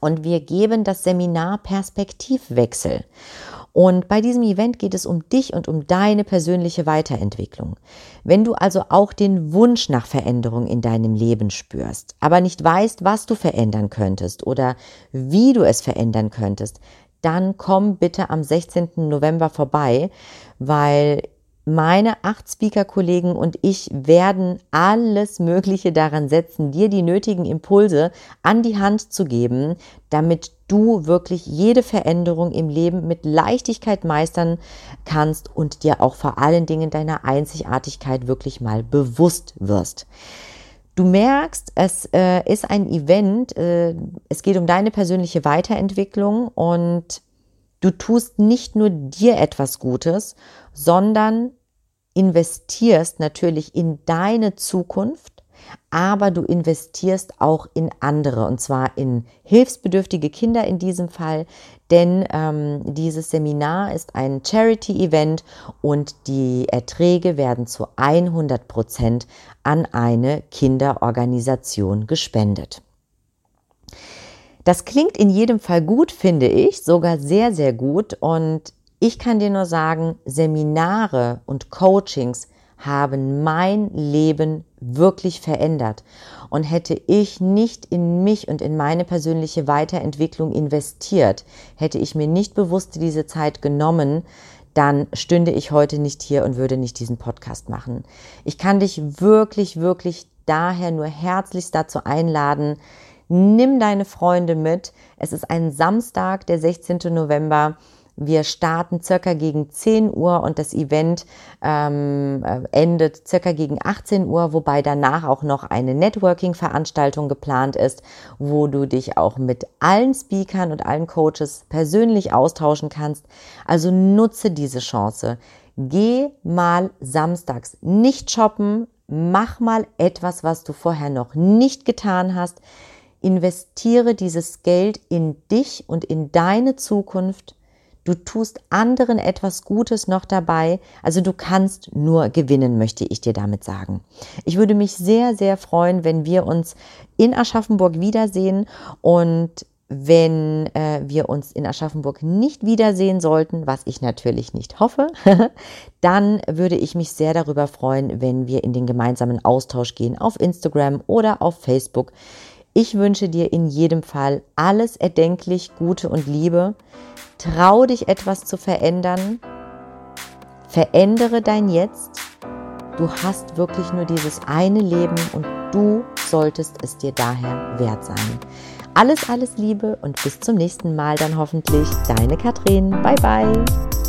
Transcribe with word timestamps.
und 0.00 0.22
wir 0.22 0.40
geben 0.40 0.84
das 0.84 1.02
Seminar 1.02 1.58
Perspektivwechsel. 1.58 3.04
Und 3.74 4.06
bei 4.06 4.20
diesem 4.20 4.44
Event 4.44 4.78
geht 4.78 4.94
es 4.94 5.04
um 5.04 5.28
dich 5.28 5.52
und 5.52 5.66
um 5.66 5.84
deine 5.88 6.22
persönliche 6.22 6.86
Weiterentwicklung. 6.86 7.74
Wenn 8.22 8.44
du 8.44 8.54
also 8.54 8.84
auch 8.88 9.12
den 9.12 9.52
Wunsch 9.52 9.88
nach 9.88 10.06
Veränderung 10.06 10.68
in 10.68 10.80
deinem 10.80 11.16
Leben 11.16 11.50
spürst, 11.50 12.14
aber 12.20 12.40
nicht 12.40 12.62
weißt, 12.62 13.02
was 13.02 13.26
du 13.26 13.34
verändern 13.34 13.90
könntest 13.90 14.46
oder 14.46 14.76
wie 15.10 15.52
du 15.52 15.64
es 15.64 15.80
verändern 15.80 16.30
könntest, 16.30 16.78
dann 17.20 17.56
komm 17.56 17.96
bitte 17.96 18.30
am 18.30 18.44
16. 18.44 18.90
November 18.96 19.50
vorbei, 19.50 20.08
weil 20.60 21.22
meine 21.64 22.22
acht 22.22 22.48
Speaker-Kollegen 22.50 23.34
und 23.34 23.58
ich 23.62 23.88
werden 23.92 24.58
alles 24.70 25.40
Mögliche 25.40 25.92
daran 25.92 26.28
setzen, 26.28 26.72
dir 26.72 26.88
die 26.88 27.02
nötigen 27.02 27.44
Impulse 27.44 28.12
an 28.42 28.62
die 28.62 28.78
Hand 28.78 29.12
zu 29.12 29.24
geben, 29.24 29.76
damit 30.10 30.52
du 30.68 31.06
wirklich 31.06 31.46
jede 31.46 31.82
Veränderung 31.82 32.52
im 32.52 32.68
Leben 32.68 33.06
mit 33.06 33.24
Leichtigkeit 33.24 34.04
meistern 34.04 34.58
kannst 35.04 35.54
und 35.54 35.82
dir 35.82 36.00
auch 36.00 36.14
vor 36.14 36.38
allen 36.38 36.66
Dingen 36.66 36.90
deiner 36.90 37.24
Einzigartigkeit 37.24 38.26
wirklich 38.26 38.60
mal 38.60 38.82
bewusst 38.82 39.54
wirst. 39.58 40.06
Du 40.96 41.04
merkst, 41.04 41.72
es 41.74 42.08
äh, 42.12 42.50
ist 42.50 42.70
ein 42.70 42.88
Event, 42.88 43.56
äh, 43.56 43.96
es 44.28 44.42
geht 44.42 44.56
um 44.56 44.66
deine 44.66 44.92
persönliche 44.92 45.44
Weiterentwicklung 45.44 46.48
und 46.48 47.20
du 47.84 47.90
tust 47.90 48.38
nicht 48.38 48.76
nur 48.76 48.90
dir 48.90 49.36
etwas 49.36 49.78
Gutes, 49.78 50.36
sondern 50.72 51.50
investierst 52.14 53.20
natürlich 53.20 53.74
in 53.74 53.98
deine 54.06 54.54
Zukunft 54.54 55.34
aber 55.90 56.30
du 56.30 56.42
investierst 56.42 57.40
auch 57.40 57.66
in 57.74 57.90
andere 58.00 58.46
und 58.46 58.60
zwar 58.60 58.96
in 58.96 59.24
hilfsbedürftige 59.44 60.30
Kinder 60.30 60.64
in 60.66 60.78
diesem 60.78 61.08
Fall, 61.08 61.46
denn 61.90 62.26
ähm, 62.32 62.82
dieses 62.84 63.30
Seminar 63.30 63.94
ist 63.94 64.14
ein 64.14 64.42
Charity-Event 64.44 65.44
und 65.82 66.26
die 66.26 66.66
Erträge 66.68 67.36
werden 67.36 67.66
zu 67.66 67.86
100 67.96 68.66
Prozent 68.66 69.26
an 69.62 69.86
eine 69.86 70.42
Kinderorganisation 70.50 72.06
gespendet. 72.06 72.82
Das 74.64 74.84
klingt 74.86 75.16
in 75.16 75.30
jedem 75.30 75.60
Fall 75.60 75.82
gut, 75.82 76.10
finde 76.10 76.48
ich, 76.48 76.82
sogar 76.82 77.18
sehr, 77.18 77.54
sehr 77.54 77.72
gut. 77.72 78.16
Und 78.20 78.72
ich 78.98 79.18
kann 79.18 79.38
dir 79.38 79.50
nur 79.50 79.66
sagen, 79.66 80.16
Seminare 80.24 81.40
und 81.44 81.70
Coachings 81.70 82.48
haben 82.78 83.42
mein 83.42 83.90
Leben 83.94 84.64
wirklich 84.80 85.40
verändert. 85.40 86.02
Und 86.50 86.64
hätte 86.64 87.00
ich 87.06 87.40
nicht 87.40 87.86
in 87.86 88.24
mich 88.24 88.48
und 88.48 88.62
in 88.62 88.76
meine 88.76 89.04
persönliche 89.04 89.66
Weiterentwicklung 89.66 90.52
investiert, 90.52 91.44
hätte 91.76 91.98
ich 91.98 92.14
mir 92.14 92.26
nicht 92.26 92.54
bewusst 92.54 92.96
diese 92.96 93.26
Zeit 93.26 93.62
genommen, 93.62 94.24
dann 94.74 95.06
stünde 95.12 95.52
ich 95.52 95.70
heute 95.70 95.98
nicht 95.98 96.22
hier 96.22 96.44
und 96.44 96.56
würde 96.56 96.76
nicht 96.76 96.98
diesen 96.98 97.16
Podcast 97.16 97.68
machen. 97.68 98.04
Ich 98.44 98.58
kann 98.58 98.80
dich 98.80 99.20
wirklich, 99.20 99.78
wirklich 99.78 100.26
daher 100.46 100.90
nur 100.90 101.06
herzlichst 101.06 101.74
dazu 101.74 102.04
einladen, 102.04 102.76
nimm 103.28 103.80
deine 103.80 104.04
Freunde 104.04 104.54
mit. 104.54 104.92
Es 105.16 105.32
ist 105.32 105.50
ein 105.50 105.70
Samstag, 105.70 106.46
der 106.46 106.58
16. 106.58 106.98
November. 107.10 107.76
Wir 108.16 108.44
starten 108.44 109.02
circa 109.02 109.34
gegen 109.34 109.70
10 109.70 110.14
Uhr 110.14 110.42
und 110.42 110.60
das 110.60 110.72
Event 110.72 111.26
ähm, 111.62 112.44
äh, 112.44 112.60
endet 112.70 113.26
circa 113.26 113.50
gegen 113.50 113.78
18 113.82 114.26
Uhr, 114.26 114.52
wobei 114.52 114.82
danach 114.82 115.24
auch 115.24 115.42
noch 115.42 115.64
eine 115.64 115.94
Networking-Veranstaltung 115.94 117.28
geplant 117.28 117.74
ist, 117.74 118.02
wo 118.38 118.68
du 118.68 118.86
dich 118.86 119.18
auch 119.18 119.36
mit 119.36 119.66
allen 119.80 120.14
Speakern 120.14 120.70
und 120.70 120.86
allen 120.86 121.08
Coaches 121.08 121.66
persönlich 121.68 122.32
austauschen 122.32 122.88
kannst. 122.88 123.26
Also 123.66 123.90
nutze 123.90 124.52
diese 124.52 124.78
Chance. 124.78 125.38
Geh 125.76 126.28
mal 126.44 126.90
samstags 127.00 127.78
nicht 127.80 128.30
shoppen, 128.30 128.86
mach 129.08 129.58
mal 129.58 129.88
etwas, 129.98 130.44
was 130.44 130.62
du 130.62 130.72
vorher 130.72 131.10
noch 131.10 131.34
nicht 131.34 131.84
getan 131.84 132.36
hast. 132.36 132.60
Investiere 133.24 134.14
dieses 134.14 134.62
Geld 134.62 135.00
in 135.08 135.36
dich 135.50 135.84
und 135.86 136.04
in 136.04 136.30
deine 136.30 136.76
Zukunft. 136.76 137.56
Du 138.04 138.14
tust 138.14 138.60
anderen 138.68 139.18
etwas 139.18 139.64
Gutes 139.64 140.08
noch 140.08 140.26
dabei. 140.26 140.78
Also 141.02 141.22
du 141.22 141.32
kannst 141.32 141.96
nur 141.96 142.28
gewinnen, 142.28 142.76
möchte 142.76 143.04
ich 143.04 143.22
dir 143.22 143.32
damit 143.32 143.64
sagen. 143.64 144.02
Ich 144.44 144.58
würde 144.58 144.74
mich 144.74 144.92
sehr, 144.92 145.34
sehr 145.34 145.56
freuen, 145.56 146.04
wenn 146.04 146.26
wir 146.26 146.46
uns 146.46 146.76
in 147.16 147.32
Aschaffenburg 147.32 147.98
wiedersehen 148.00 148.66
und 149.00 149.64
wenn 149.88 150.66
äh, 150.74 151.02
wir 151.06 151.28
uns 151.28 151.52
in 151.52 151.66
Aschaffenburg 151.66 152.22
nicht 152.22 152.64
wiedersehen 152.64 153.20
sollten, 153.20 153.66
was 153.66 153.82
ich 153.84 154.00
natürlich 154.00 154.54
nicht 154.54 154.80
hoffe, 154.80 155.08
dann 156.00 156.40
würde 156.46 156.76
ich 156.76 156.94
mich 156.94 157.12
sehr 157.12 157.34
darüber 157.34 157.66
freuen, 157.66 158.20
wenn 158.20 158.46
wir 158.46 158.64
in 158.64 158.72
den 158.72 158.86
gemeinsamen 158.86 159.44
Austausch 159.44 159.94
gehen 159.94 160.18
auf 160.18 160.40
Instagram 160.40 161.02
oder 161.06 161.42
auf 161.42 161.60
Facebook. 161.60 162.12
Ich 162.76 162.96
wünsche 162.96 163.28
dir 163.28 163.52
in 163.52 163.68
jedem 163.68 164.02
Fall 164.02 164.42
alles 164.56 164.96
erdenklich 164.96 165.70
Gute 165.78 166.08
und 166.08 166.26
Liebe. 166.26 166.74
Trau 167.38 167.86
dich 167.86 168.08
etwas 168.08 168.40
zu 168.40 168.56
verändern. 168.56 169.38
Verändere 170.68 171.40
dein 171.40 171.68
Jetzt. 171.68 172.10
Du 172.96 173.08
hast 173.08 173.56
wirklich 173.56 173.92
nur 173.92 174.04
dieses 174.04 174.40
eine 174.48 174.80
Leben 174.80 175.14
und 175.34 175.46
du 175.70 176.02
solltest 176.28 176.78
es 176.82 176.98
dir 176.98 177.12
daher 177.12 177.78
wert 177.78 178.04
sein. 178.04 178.40
Alles, 178.94 179.30
alles 179.30 179.56
Liebe 179.56 179.96
und 180.02 180.20
bis 180.24 180.40
zum 180.40 180.56
nächsten 180.56 180.96
Mal 180.96 181.14
dann 181.14 181.36
hoffentlich. 181.36 181.88
Deine 182.08 182.36
Katrin. 182.36 182.90
Bye, 182.90 183.14
bye. 183.22 184.03